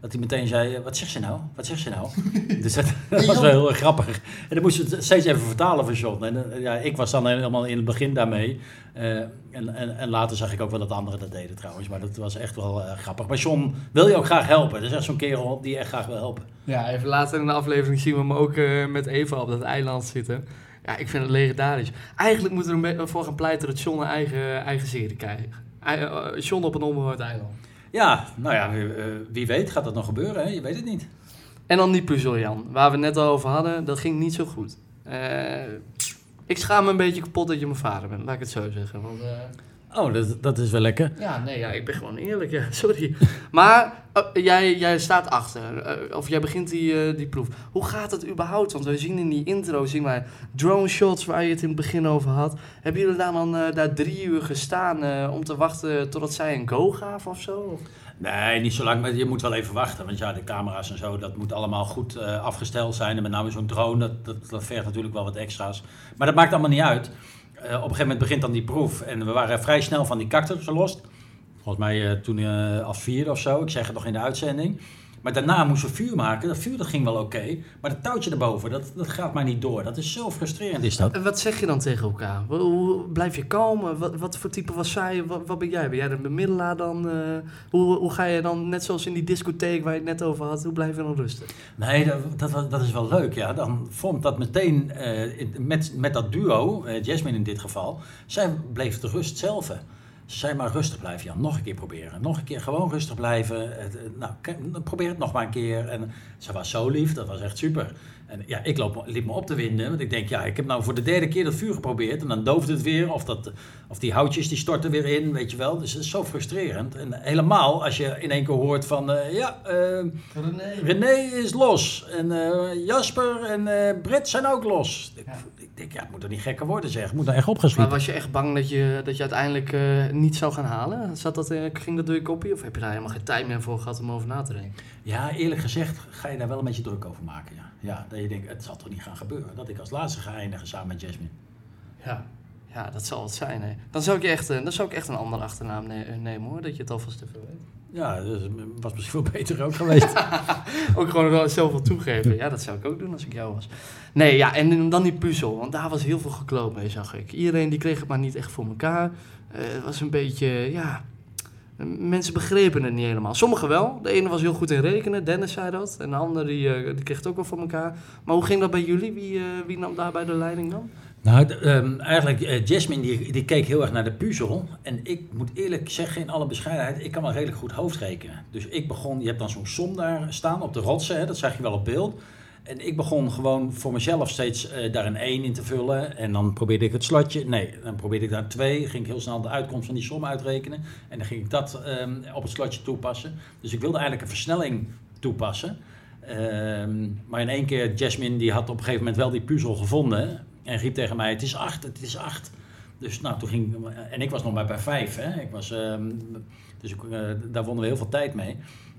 Dat 0.00 0.12
hij 0.12 0.20
meteen 0.20 0.46
zei, 0.46 0.80
wat 0.80 0.96
zegt 0.96 1.10
ze 1.10 1.20
nou? 1.20 1.40
Wat 1.54 1.66
zegt 1.66 1.80
ze 1.80 1.90
nou? 1.90 2.08
dus 2.62 2.74
dat, 2.74 2.84
dat, 3.08 3.24
was 3.24 3.40
wel 3.40 3.50
heel 3.50 3.68
erg 3.68 3.76
grappig. 3.76 4.06
En 4.48 4.48
dan 4.48 4.62
moest 4.62 4.90
het 4.90 5.04
steeds 5.04 5.26
even 5.26 5.40
vertalen 5.40 5.84
voor 5.84 5.94
John. 5.94 6.24
En 6.24 6.34
uh, 6.34 6.60
ja, 6.60 6.74
ik 6.74 6.96
was 6.96 7.10
dan 7.10 7.26
helemaal 7.26 7.64
in 7.64 7.76
het 7.76 7.84
begin 7.84 8.14
daarmee. 8.14 8.60
Uh, 8.96 9.18
en, 9.50 9.74
en, 9.74 9.98
en, 9.98 10.08
later 10.08 10.36
zag 10.36 10.52
ik 10.52 10.60
ook 10.60 10.70
wel 10.70 10.78
dat 10.78 10.90
anderen 10.90 11.20
dat 11.20 11.32
deden 11.32 11.56
trouwens. 11.56 11.88
Maar 11.88 12.00
dat 12.00 12.16
was 12.16 12.36
echt 12.36 12.56
wel 12.56 12.80
uh, 12.80 12.92
grappig. 12.92 13.26
Maar 13.26 13.36
John 13.36 13.74
wil 13.92 14.08
je 14.08 14.16
ook 14.16 14.24
graag 14.24 14.46
helpen. 14.46 14.80
Dat 14.80 14.90
is 14.90 14.96
echt 14.96 15.04
zo'n 15.04 15.16
kerel 15.16 15.60
die 15.60 15.72
je 15.72 15.78
echt 15.78 15.88
graag 15.88 16.06
wil 16.06 16.16
helpen. 16.16 16.44
Ja, 16.64 16.90
even 16.90 17.08
later 17.08 17.40
in 17.40 17.46
de 17.46 17.52
aflevering 17.52 18.00
zien 18.00 18.12
we 18.12 18.18
hem 18.18 18.32
ook 18.32 18.56
met 18.88 19.06
Eva 19.06 19.36
op 19.36 19.48
dat 19.48 19.62
eiland 19.62 20.04
zitten. 20.04 20.44
Ja, 20.84 20.96
ik 20.96 21.08
vind 21.08 21.22
het 21.22 21.32
legendarisch. 21.32 21.90
Eigenlijk 22.16 22.54
moeten 22.54 22.80
we 22.80 22.88
ervoor 22.88 23.24
gaan 23.24 23.34
pleiten 23.34 23.68
dat 23.68 23.80
John 23.80 24.00
een 24.00 24.06
eigen, 24.06 24.64
eigen 24.64 24.88
serie 24.88 25.16
krijgt. 25.16 25.44
John 26.46 26.64
op 26.64 26.74
een 26.74 26.82
onbewoond 26.82 27.20
eiland. 27.20 27.50
Ja, 27.90 28.26
nou 28.34 28.54
ja, 28.54 28.70
wie, 28.70 28.84
uh, 28.84 29.04
wie, 29.32 29.46
weet 29.46 29.70
gaat 29.70 29.84
dat 29.84 29.94
nog 29.94 30.04
gebeuren, 30.04 30.42
hè? 30.42 30.50
je 30.50 30.60
weet 30.60 30.76
het 30.76 30.84
niet. 30.84 31.06
En 31.66 31.76
dan 31.76 31.92
die 31.92 32.02
puzzel, 32.02 32.38
Jan, 32.38 32.66
waar 32.70 32.90
we 32.90 32.96
net 32.96 33.16
al 33.16 33.28
over 33.28 33.48
hadden, 33.48 33.84
dat 33.84 33.98
ging 33.98 34.18
niet 34.18 34.34
zo 34.34 34.44
goed. 34.44 34.76
Eh, 35.02 35.62
ik 36.46 36.58
schaam 36.58 36.84
me 36.84 36.90
een 36.90 36.96
beetje 36.96 37.22
kapot 37.22 37.48
dat 37.48 37.58
je 37.58 37.66
mijn 37.66 37.78
vader 37.78 38.08
bent, 38.08 38.24
laat 38.24 38.34
ik 38.34 38.40
het 38.40 38.48
zo 38.48 38.70
zeggen. 38.70 39.02
Want, 39.02 39.20
eh, 39.20 39.28
Oh, 39.94 40.12
dat, 40.12 40.42
dat 40.42 40.58
is 40.58 40.70
wel 40.70 40.80
lekker. 40.80 41.12
ja, 41.18 41.38
nee, 41.38 41.58
ja, 41.58 41.70
ik 41.70 41.84
ben 41.84 41.94
gewoon 41.94 42.16
eerlijk, 42.16 42.50
ja, 42.50 42.62
sorry. 42.82 43.14
Maar 43.50 44.02
eh, 44.12 44.22
jij, 44.44 44.78
jij 44.78 44.98
staat 44.98 45.30
achter, 45.30 45.78
eh, 45.78 46.16
of 46.16 46.28
jij 46.28 46.40
begint 46.40 46.70
die, 46.70 47.06
eh, 47.06 47.16
die 47.16 47.26
proef. 47.26 47.48
Hoe 47.72 47.84
gaat 47.84 48.10
het 48.10 48.28
überhaupt? 48.28 48.72
Want 48.72 48.84
we 48.84 48.98
zien 48.98 49.18
in 49.18 49.28
die 49.28 49.44
intro, 49.44 49.86
zien 49.86 50.02
wij 50.02 50.24
drone 50.56 50.88
shots 50.88 51.24
waar 51.24 51.42
je 51.42 51.50
het 51.50 51.62
in 51.62 51.68
het 51.68 51.76
begin 51.76 52.06
over 52.08 52.30
had. 52.30 52.58
Hebben 52.80 53.02
jullie 53.02 53.16
daar 53.16 53.32
dan 53.32 53.56
eh, 53.56 53.74
daar 53.74 53.94
drie 53.94 54.24
uur 54.24 54.42
gestaan 54.42 55.02
eh, 55.04 55.30
om 55.34 55.44
te 55.44 55.56
wachten 55.56 56.10
totdat 56.10 56.34
zij 56.34 56.54
een 56.54 56.68
go 56.68 56.90
gaven 56.90 57.30
of 57.30 57.40
zo? 57.40 57.78
Nee, 58.16 58.60
niet 58.60 58.74
zo 58.74 58.84
lang, 58.84 59.00
maar 59.00 59.14
je 59.14 59.24
moet 59.24 59.42
wel 59.42 59.54
even 59.54 59.74
wachten. 59.74 60.06
Want 60.06 60.18
ja, 60.18 60.32
de 60.32 60.44
camera's 60.44 60.90
en 60.90 60.98
zo, 60.98 61.18
dat 61.18 61.36
moet 61.36 61.52
allemaal 61.52 61.84
goed 61.84 62.16
eh, 62.16 62.44
afgesteld 62.44 62.94
zijn. 62.94 63.16
En 63.16 63.22
met 63.22 63.32
name 63.32 63.50
zo'n 63.50 63.66
drone, 63.66 63.98
dat, 63.98 64.24
dat, 64.24 64.48
dat 64.48 64.64
vergt 64.64 64.84
natuurlijk 64.84 65.14
wel 65.14 65.24
wat 65.24 65.36
extra's. 65.36 65.82
Maar 66.16 66.26
dat 66.26 66.36
maakt 66.36 66.52
allemaal 66.52 66.70
niet 66.70 66.80
uit. 66.80 67.10
Eh, 67.62 67.64
op 67.64 67.74
een 67.74 67.80
gegeven 67.80 67.98
moment 68.00 68.18
begint 68.18 68.40
dan 68.40 68.52
die 68.52 68.64
proef. 68.64 69.00
En 69.00 69.26
we 69.26 69.32
waren 69.32 69.62
vrij 69.62 69.80
snel 69.80 70.04
van 70.04 70.18
die 70.18 70.26
cactus 70.26 70.64
gelost. 70.64 71.00
Volgens 71.54 71.76
mij 71.78 72.10
eh, 72.10 72.20
toen 72.20 72.38
eh, 72.38 72.86
als 72.86 73.02
vierde 73.02 73.30
of 73.30 73.38
zo. 73.38 73.62
Ik 73.62 73.70
zeg 73.70 73.86
het 73.86 73.94
nog 73.94 74.06
in 74.06 74.12
de 74.12 74.18
uitzending. 74.18 74.80
Maar 75.28 75.44
daarna 75.44 75.64
moesten 75.64 75.88
we 75.88 75.94
vuur 75.94 76.16
maken. 76.16 76.48
Dat 76.48 76.58
vuur 76.58 76.76
dat 76.76 76.86
ging 76.86 77.04
wel 77.04 77.14
oké. 77.14 77.56
maar 77.80 77.90
dat 77.90 78.02
touwtje 78.02 78.30
erboven, 78.30 78.70
dat, 78.70 78.92
dat 78.94 79.08
gaat 79.08 79.34
maar 79.34 79.44
niet 79.44 79.62
door. 79.62 79.82
Dat 79.82 79.96
is 79.96 80.12
zo 80.12 80.30
frustrerend, 80.30 80.84
is 80.84 80.96
dat. 80.96 81.12
En 81.12 81.22
wat 81.22 81.38
zeg 81.38 81.60
je 81.60 81.66
dan 81.66 81.78
tegen 81.78 82.02
elkaar? 82.02 82.42
Hoe, 82.48 83.02
blijf 83.08 83.36
je 83.36 83.46
kalm? 83.46 83.98
Wat, 83.98 84.16
wat 84.16 84.38
voor 84.38 84.50
type 84.50 84.72
was 84.72 84.90
zij? 84.90 85.24
Wat, 85.24 85.42
wat 85.46 85.58
ben 85.58 85.68
jij? 85.68 85.88
Ben 85.88 85.98
jij 85.98 86.08
de 86.08 86.16
bemiddelaar 86.16 86.76
dan? 86.76 87.08
eh? 87.08 87.14
hoe, 87.70 87.96
hoe 87.96 88.10
ga 88.10 88.24
je 88.24 88.42
dan, 88.42 88.68
net 88.68 88.84
zoals 88.84 89.06
in 89.06 89.12
die 89.12 89.24
discotheek 89.24 89.84
waar 89.84 89.92
je 89.92 89.98
het 89.98 90.08
net 90.08 90.22
over 90.22 90.46
had, 90.46 90.62
hoe 90.64 90.72
blijf 90.72 90.96
je 90.96 91.02
dan 91.02 91.14
rustig? 91.14 91.46
Nee, 91.74 92.04
dat, 92.04 92.52
dat, 92.52 92.70
dat 92.70 92.82
is 92.82 92.92
wel 92.92 93.08
leuk. 93.08 93.34
Ja. 93.34 93.52
Dan 93.52 93.86
vormt 93.90 94.22
dat 94.22 94.38
meteen 94.38 94.90
eh, 94.90 95.46
met, 95.58 95.92
met 95.96 96.12
dat 96.12 96.32
duo, 96.32 96.84
eh, 96.84 97.02
Jasmine 97.02 97.36
in 97.36 97.42
dit 97.42 97.58
geval. 97.58 98.00
Zij 98.26 98.50
bleef 98.72 99.00
de 99.00 99.08
rust 99.08 99.38
zelf. 99.38 99.72
Ze 100.28 100.38
zei 100.38 100.54
maar 100.54 100.72
rustig 100.72 100.98
blijven, 100.98 101.26
Jan. 101.26 101.40
Nog 101.40 101.56
een 101.56 101.62
keer 101.62 101.74
proberen. 101.74 102.22
Nog 102.22 102.36
een 102.36 102.44
keer 102.44 102.60
gewoon 102.60 102.90
rustig 102.90 103.14
blijven. 103.14 103.78
Eh, 103.78 103.86
nou, 104.18 104.32
probeer 104.82 105.08
het 105.08 105.18
nog 105.18 105.32
maar 105.32 105.44
een 105.44 105.50
keer. 105.50 105.88
En 105.88 106.10
ze 106.38 106.52
was 106.52 106.70
zo 106.70 106.88
lief, 106.88 107.14
dat 107.14 107.26
was 107.26 107.40
echt 107.40 107.58
super. 107.58 107.92
En 108.28 108.42
ja, 108.46 108.64
ik 108.64 108.78
loop, 108.78 109.02
liep 109.06 109.24
me 109.26 109.32
op 109.32 109.46
te 109.46 109.54
winden. 109.54 109.88
Want 109.88 110.00
ik 110.00 110.10
denk, 110.10 110.28
ja, 110.28 110.44
ik 110.44 110.56
heb 110.56 110.66
nou 110.66 110.82
voor 110.82 110.94
de 110.94 111.02
derde 111.02 111.28
keer 111.28 111.44
dat 111.44 111.54
vuur 111.54 111.74
geprobeerd. 111.74 112.22
En 112.22 112.28
dan 112.28 112.44
dooft 112.44 112.68
het 112.68 112.82
weer. 112.82 113.12
Of, 113.12 113.24
dat, 113.24 113.52
of 113.88 113.98
die 113.98 114.12
houtjes 114.12 114.48
die 114.48 114.56
storten 114.58 114.90
weer 114.90 115.04
in, 115.06 115.32
weet 115.32 115.50
je 115.50 115.56
wel. 115.56 115.78
Dus 115.78 115.92
het 115.92 116.02
is 116.02 116.10
zo 116.10 116.24
frustrerend. 116.24 116.94
En 116.96 117.12
helemaal 117.12 117.84
als 117.84 117.96
je 117.96 118.16
in 118.20 118.30
één 118.30 118.44
keer 118.44 118.54
hoort 118.54 118.86
van, 118.86 119.10
eh, 119.12 119.32
ja... 119.34 119.56
eh, 119.64 120.04
René 120.82 121.10
is 121.42 121.52
los. 121.52 122.06
En 122.18 122.32
eh, 122.32 122.86
Jasper 122.86 123.44
en 123.44 124.00
Britt 124.00 124.28
zijn 124.28 124.46
ook 124.46 124.64
los. 124.64 125.12
Ik, 125.16 125.26
Ja. 125.26 125.32
ik 125.56 125.68
denk, 125.74 125.92
ja, 125.92 126.00
het 126.00 126.10
moet 126.10 126.22
er 126.22 126.28
niet 126.28 126.40
gekker 126.40 126.66
worden 126.66 126.90
zeg. 126.90 127.02
Het 127.04 127.12
moet 127.12 127.26
er 127.28 127.34
echt 127.34 127.46
Maar 127.46 127.54
opgeschieten. 127.54 127.90
was 127.92 128.06
je 128.06 128.12
echt 128.12 128.30
bang 128.30 128.54
dat 128.54 128.68
je, 128.68 129.00
dat 129.04 129.14
je 129.16 129.20
uiteindelijk 129.22 129.76
niet 130.12 130.36
zou 130.36 130.52
gaan 130.52 130.64
halen? 130.64 131.16
Zat 131.16 131.34
dat, 131.34 131.54
ging 131.72 131.96
dat 131.96 132.06
door 132.06 132.14
je 132.14 132.22
kopje? 132.22 132.52
Of 132.52 132.62
heb 132.62 132.74
je 132.74 132.80
daar 132.80 132.90
helemaal 132.90 133.10
geen 133.12 133.22
tijd 133.22 133.46
meer 133.48 133.62
voor 133.62 133.78
gehad 133.78 134.00
om 134.00 134.10
over 134.12 134.28
na 134.28 134.42
te 134.42 134.52
denken? 134.52 134.72
Ja, 135.02 135.30
eerlijk 135.32 135.60
gezegd 135.60 135.98
ga 136.10 136.28
je 136.28 136.38
daar 136.38 136.48
wel 136.48 136.58
een 136.58 136.64
beetje 136.64 136.82
druk 136.82 137.04
over 137.04 137.24
maken. 137.24 137.56
Ja, 137.56 137.70
ja 137.80 138.06
dat 138.20 138.30
je 138.30 138.36
denkt, 138.36 138.48
het 138.52 138.64
zal 138.64 138.76
toch 138.76 138.88
niet 138.88 139.02
gaan 139.02 139.16
gebeuren. 139.16 139.54
Dat 139.54 139.68
ik 139.68 139.78
als 139.78 139.90
laatste 139.90 140.20
ga 140.20 140.34
eindigen 140.34 140.66
samen 140.66 140.86
met 140.88 141.00
Jasmine. 141.00 141.30
Ja. 142.04 142.26
Ja, 142.74 142.90
dat 142.90 143.06
zal 143.06 143.22
het 143.22 143.32
zijn. 143.34 143.62
Hè. 143.62 143.74
Dan, 143.90 144.02
zou 144.02 144.16
ik 144.16 144.24
echt, 144.24 144.50
eh, 144.50 144.62
dan 144.62 144.72
zou 144.72 144.88
ik 144.88 144.94
echt 144.94 145.08
een 145.08 145.16
andere 145.16 145.42
achternaam 145.42 145.86
ne- 145.86 146.02
eh, 146.02 146.16
nemen 146.16 146.48
hoor, 146.48 146.62
dat 146.62 146.76
je 146.76 146.82
het 146.82 146.90
alvast 146.90 147.22
even 147.22 147.40
weet. 147.46 147.60
Ja, 147.90 148.20
dat 148.20 148.40
was 148.80 148.94
misschien 148.94 149.22
veel 149.22 149.32
beter 149.32 149.62
ook 149.62 149.74
geweest. 149.74 150.08
Ook 150.96 151.10
gewoon 151.10 151.30
wel 151.30 151.48
zelf 151.48 151.70
wel 151.70 151.80
toegeven. 151.80 152.36
Ja, 152.36 152.48
dat 152.48 152.62
zou 152.62 152.78
ik 152.78 152.84
ook 152.84 152.98
doen 152.98 153.12
als 153.12 153.24
ik 153.24 153.32
jou 153.32 153.54
was. 153.54 153.68
Nee, 154.12 154.36
ja, 154.36 154.54
en 154.54 154.88
dan 154.88 155.02
die 155.02 155.12
puzzel. 155.12 155.58
Want 155.58 155.72
daar 155.72 155.88
was 155.88 156.04
heel 156.04 156.18
veel 156.18 156.30
gekloot 156.30 156.74
mee, 156.74 156.88
zag 156.88 157.14
ik. 157.14 157.32
Iedereen 157.32 157.68
die 157.68 157.78
kreeg 157.78 157.98
het 157.98 158.08
maar 158.08 158.18
niet 158.18 158.34
echt 158.34 158.50
voor 158.50 158.66
elkaar. 158.66 159.10
Eh, 159.50 159.60
het 159.60 159.84
was 159.84 160.00
een 160.00 160.10
beetje, 160.10 160.46
ja... 160.46 161.04
Mensen 161.86 162.32
begrepen 162.32 162.82
het 162.82 162.92
niet 162.92 163.06
helemaal. 163.06 163.34
Sommigen 163.34 163.68
wel. 163.68 164.00
De 164.02 164.10
ene 164.10 164.28
was 164.28 164.40
heel 164.40 164.52
goed 164.52 164.70
in 164.70 164.80
rekenen, 164.80 165.24
Dennis 165.24 165.52
zei 165.52 165.70
dat. 165.70 165.96
En 166.00 166.10
de 166.10 166.16
andere 166.16 166.46
die, 166.46 166.74
eh, 166.74 166.94
die 166.94 167.02
kreeg 167.02 167.16
het 167.16 167.26
ook 167.26 167.36
wel 167.36 167.44
voor 167.44 167.58
elkaar. 167.58 167.96
Maar 168.24 168.34
hoe 168.34 168.44
ging 168.44 168.60
dat 168.60 168.70
bij 168.70 168.82
jullie? 168.82 169.12
Wie, 169.12 169.36
eh, 169.36 169.44
wie 169.66 169.78
nam 169.78 169.94
daarbij 169.94 170.24
de 170.24 170.34
leiding 170.34 170.70
dan? 170.70 170.90
nou, 171.22 171.46
ehm, 171.52 172.00
eigenlijk, 172.00 172.40
eh, 172.40 172.64
Jasmine 172.64 173.02
die, 173.02 173.32
die 173.32 173.44
keek 173.44 173.66
heel 173.66 173.82
erg 173.82 173.92
naar 173.92 174.04
de 174.04 174.12
puzzel. 174.12 174.68
En 174.82 175.00
ik 175.02 175.22
moet 175.32 175.50
eerlijk 175.54 175.90
zeggen, 175.90 176.22
in 176.22 176.30
alle 176.30 176.46
bescheidenheid, 176.46 177.04
ik 177.04 177.12
kan 177.12 177.22
wel 177.22 177.32
redelijk 177.32 177.58
goed 177.58 177.72
hoofdrekenen. 177.72 178.44
Dus 178.50 178.66
ik 178.66 178.88
begon, 178.88 179.20
je 179.20 179.26
hebt 179.26 179.38
dan 179.38 179.50
zo'n 179.50 179.66
som 179.66 179.96
daar 179.96 180.26
staan 180.28 180.62
op 180.62 180.74
de 180.74 180.80
rotsen, 180.80 181.18
hè, 181.18 181.26
dat 181.26 181.38
zag 181.38 181.56
je 181.56 181.62
wel 181.62 181.72
op 181.72 181.84
beeld. 181.84 182.20
En 182.62 182.86
ik 182.86 182.96
begon 182.96 183.32
gewoon 183.32 183.72
voor 183.72 183.92
mezelf 183.92 184.30
steeds 184.30 184.70
eh, 184.70 184.92
daar 184.92 185.06
een 185.06 185.16
1 185.16 185.44
in 185.44 185.52
te 185.52 185.62
vullen. 185.62 186.16
En 186.16 186.32
dan 186.32 186.52
probeerde 186.52 186.84
ik 186.84 186.92
het 186.92 187.04
slotje. 187.04 187.44
Nee, 187.44 187.74
dan 187.82 187.94
probeerde 187.94 188.24
ik 188.24 188.30
daar 188.30 188.42
een 188.42 188.48
2. 188.48 188.88
Ging 188.88 189.04
ik 189.04 189.10
heel 189.10 189.20
snel 189.20 189.40
de 189.40 189.48
uitkomst 189.48 189.86
van 189.86 189.94
die 189.94 190.04
som 190.04 190.24
uitrekenen. 190.24 190.82
En 191.08 191.18
dan 191.18 191.26
ging 191.26 191.40
ik 191.44 191.50
dat 191.50 191.82
ehm, 191.82 192.16
op 192.34 192.42
het 192.42 192.52
slotje 192.52 192.82
toepassen. 192.82 193.34
Dus 193.60 193.72
ik 193.72 193.80
wilde 193.80 193.98
eigenlijk 193.98 194.22
een 194.22 194.34
versnelling 194.36 194.86
toepassen. 195.18 195.78
Ehm, 196.20 197.08
maar 197.26 197.40
in 197.40 197.48
één 197.48 197.66
keer, 197.66 197.94
Jasmine 197.94 198.36
die 198.36 198.52
had 198.52 198.68
op 198.68 198.76
een 198.76 198.84
gegeven 198.84 198.98
moment 198.98 199.16
wel 199.16 199.30
die 199.30 199.40
puzzel 199.40 199.74
gevonden. 199.74 200.46
En 200.62 200.78
riep 200.78 200.94
tegen 200.94 201.16
mij, 201.16 201.30
het 201.30 201.42
is 201.42 201.56
8, 201.56 201.82
het 201.82 202.02
is 202.02 202.16
8. 202.16 202.50
Dus 202.98 203.20
nou, 203.20 203.38
toen 203.38 203.48
ging... 203.48 203.76
En 204.10 204.20
ik 204.20 204.30
was 204.30 204.42
nog 204.42 204.52
maar 204.52 204.66
bij 204.66 204.78
5, 204.78 205.16
hè. 205.16 205.40
Ik 205.40 205.50
was, 205.50 205.70
ehm, 205.70 206.10
dus 206.80 206.92
ik, 206.92 207.02
eh, 207.04 207.20
daar 207.50 207.64
wonnen 207.64 207.80
we 207.80 207.86
heel 207.86 207.96
veel 207.96 208.08
tijd 208.08 208.34
mee. 208.34 208.56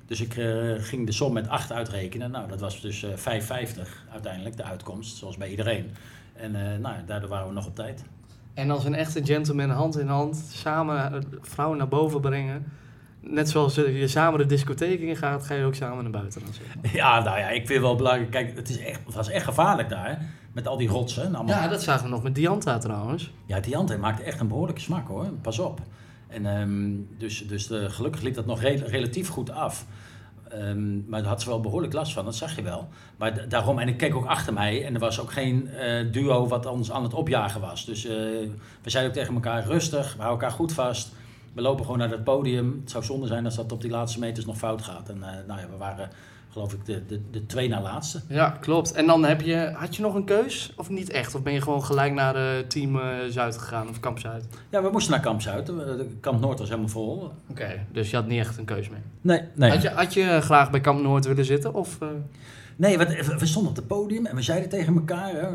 Dus 0.10 0.22
ik 0.22 0.38
eh, 0.38 0.74
ging 0.78 1.06
de 1.06 1.12
som 1.12 1.34
met 1.34 1.48
8 1.48 1.72
uitrekenen. 1.72 2.32
Nou, 2.32 2.48
dat 2.48 2.60
was 2.60 2.82
dus 2.82 3.04
eh 3.04 3.10
5,50 3.10 3.82
uiteindelijk, 4.12 4.58
de 4.58 4.64
uitkomst, 4.64 5.18
zoals 5.18 5.38
bij 5.38 5.50
iedereen. 5.50 5.92
En 6.34 6.56
eh, 6.56 6.80
nou, 6.80 6.96
daardoor 7.06 7.30
waren 7.30 7.48
we 7.48 7.54
nog 7.54 7.66
op 7.66 7.76
tijd. 7.76 8.04
En 8.54 8.72
als 8.72 8.86
een 8.86 8.96
echte 8.96 9.26
gentleman 9.26 9.70
hand 9.70 10.00
in 10.00 10.08
hand 10.08 10.50
samen 10.54 11.14
eh, 11.14 11.20
vrouwen 11.42 11.78
naar 11.78 11.88
boven 11.88 12.22
brengen. 12.22 12.66
Net 13.20 13.50
zoals 13.50 13.78
eh, 13.78 14.00
je 14.00 14.08
samen 14.08 14.40
de 14.40 14.46
discotheek 14.46 15.00
in 15.00 15.16
gaat, 15.16 15.46
ga 15.46 15.54
je 15.54 15.66
ook 15.66 15.76
samen 15.76 16.04
naar 16.04 16.12
buiten 16.12 16.42
dan 16.42 16.54
zeg 16.54 16.76
maar. 16.76 16.94
Ja, 17.02 17.24
nou 17.24 17.40
ja, 17.40 17.50
ik 17.50 17.68
vind 17.68 17.82
wel 17.82 17.96
belangrijk. 17.96 18.32
Kijk, 18.32 18.56
het, 18.56 18.70
is 18.70 18.80
echt, 18.80 19.06
het 19.06 19.16
was 19.16 19.30
echt 19.30 19.46
gevaarlijk 19.46 19.90
daar, 19.90 20.10
hè, 20.10 20.16
met 20.52 20.68
al 20.68 20.78
die 20.78 20.90
rotsen. 20.90 21.24
en 21.24 21.36
allemaal 21.36 21.56
Ja, 21.56 21.68
dat 21.68 21.84
zagen 21.84 22.04
we 22.04 22.10
nog 22.10 22.24
met 22.24 22.36
Dianta 22.36 22.78
trouwens. 22.78 23.32
Ja, 23.46 23.60
die 23.60 23.78
Ante 23.78 23.98
maakte 23.98 24.24
echt 24.24 24.40
een 24.40 24.48
behoorlijke 24.48 24.82
smak 24.82 25.08
hoor. 25.08 25.26
Pas 25.42 25.60
op. 25.60 25.82
En, 26.30 26.46
ehm, 26.46 26.92
dus 27.18 27.48
dus 27.48 27.72
eh, 27.72 27.90
gelukkig 27.90 28.22
liep 28.22 28.34
dat 28.34 28.46
nog 28.46 28.62
re- 28.62 28.84
relatief 28.86 29.30
goed 29.30 29.52
af. 29.52 29.86
Ehm, 30.50 31.10
maar 31.10 31.20
daar 31.20 31.30
had 31.30 31.42
ze 31.42 31.50
wel 31.50 31.60
behoorlijk 31.60 31.94
last 31.94 32.14
van, 32.14 32.26
dat 32.26 32.36
zag 32.36 32.56
je 32.56 32.62
wel. 32.62 32.88
Maar 33.18 33.50
daarom, 33.50 33.80
en 33.80 33.88
ik 33.88 33.98
keek 33.98 34.16
ook 34.16 34.26
achter 34.26 34.54
mij 34.54 34.86
en 34.86 34.94
er 34.94 35.00
was 35.00 35.20
ook 35.20 35.32
geen 35.32 35.70
eh, 35.70 36.12
duo 36.12 36.48
wat 36.48 36.66
ons 36.66 36.92
aan 36.92 37.04
het 37.04 37.14
opjagen 37.14 37.62
was. 37.62 37.86
Dus 37.86 38.06
eh, 38.06 38.14
we 38.82 38.90
zeiden 38.90 39.12
ook 39.12 39.18
tegen 39.18 39.34
elkaar 39.34 39.66
rustig, 39.66 40.14
we 40.16 40.22
houden 40.22 40.42
elkaar 40.42 40.58
goed 40.58 40.74
vast. 40.74 41.12
We 41.54 41.62
lopen 41.62 41.86
gewoon 41.86 42.00
naar 42.00 42.10
het 42.10 42.24
podium. 42.24 42.80
Het 42.82 42.92
zou 42.92 43.04
zonde 43.04 43.28
zijn 43.28 43.46
als 43.46 43.56
dat 43.56 43.72
op 43.72 43.82
die 43.82 43.92
laatste 43.92 44.20
meters 44.20 44.46
nog 44.46 44.58
fout 44.58 44.82
gaat. 44.82 45.10
En 45.10 45.20
nou 45.48 45.60
ja, 45.60 45.70
we 45.70 45.78
waren 45.78 46.10
geloof 46.50 46.74
ik 46.74 46.86
de, 46.86 47.06
de, 47.06 47.22
de 47.32 47.46
twee 47.46 47.70
na 47.70 47.82
laatste. 47.82 48.22
Ja, 48.28 48.50
klopt. 48.50 48.92
En 48.92 49.06
dan 49.06 49.26
heb 49.26 49.42
je, 49.42 49.72
had 49.74 49.96
je 49.96 50.02
nog 50.02 50.16
een 50.16 50.24
keus 50.24 50.74
of 50.76 50.90
niet 50.90 51.10
echt? 51.10 51.36
Of 51.36 51.44
ben 51.44 51.54
je 51.54 51.62
gewoon 51.62 51.84
gelijk 51.84 52.14
naar 52.14 52.34
de 52.34 52.66
team 52.68 53.00
eh, 53.00 53.08
Zuid 53.30 53.58
gegaan 53.58 53.90
of 53.90 54.00
Kamp 54.00 54.20
Zuid? 54.20 54.46
Ja, 54.70 54.82
we 54.82 54.90
moesten 54.92 55.12
naar 55.12 55.22
Kamp 55.22 55.42
Zuid. 55.42 55.66
De 55.66 56.08
Kamp 56.20 56.42
Noord 56.42 56.60
was 56.60 56.70
helemaal 56.70 56.90
vol. 56.90 57.32
Oké, 57.50 57.86
dus 57.92 58.10
je 58.10 58.16
had 58.16 58.28
niet 58.28 58.40
echt 58.40 58.58
een 58.58 58.66
keus 58.66 58.90
mee. 58.90 59.02
Nee, 59.22 59.42
nee. 59.56 59.70
Had, 59.70 59.82
je, 59.82 59.90
had 59.90 60.14
je 60.14 60.42
graag 60.42 60.72
bij 60.72 60.82
Kamp 60.82 61.02
Noord 61.02 61.26
willen 61.26 61.46
zitten? 61.46 61.74
Of, 61.74 62.02
eh, 62.02 62.08
Nee, 62.76 62.98
we 62.98 63.36
we 63.40 63.46
stonden 63.46 63.72
op 63.72 63.78
het 63.78 63.88
podium 63.88 64.26
en 64.26 64.36
we 64.36 64.42
zeiden 64.42 64.70
tegen 64.70 64.96
elkaar, 64.96 65.32
hè, 65.32 65.48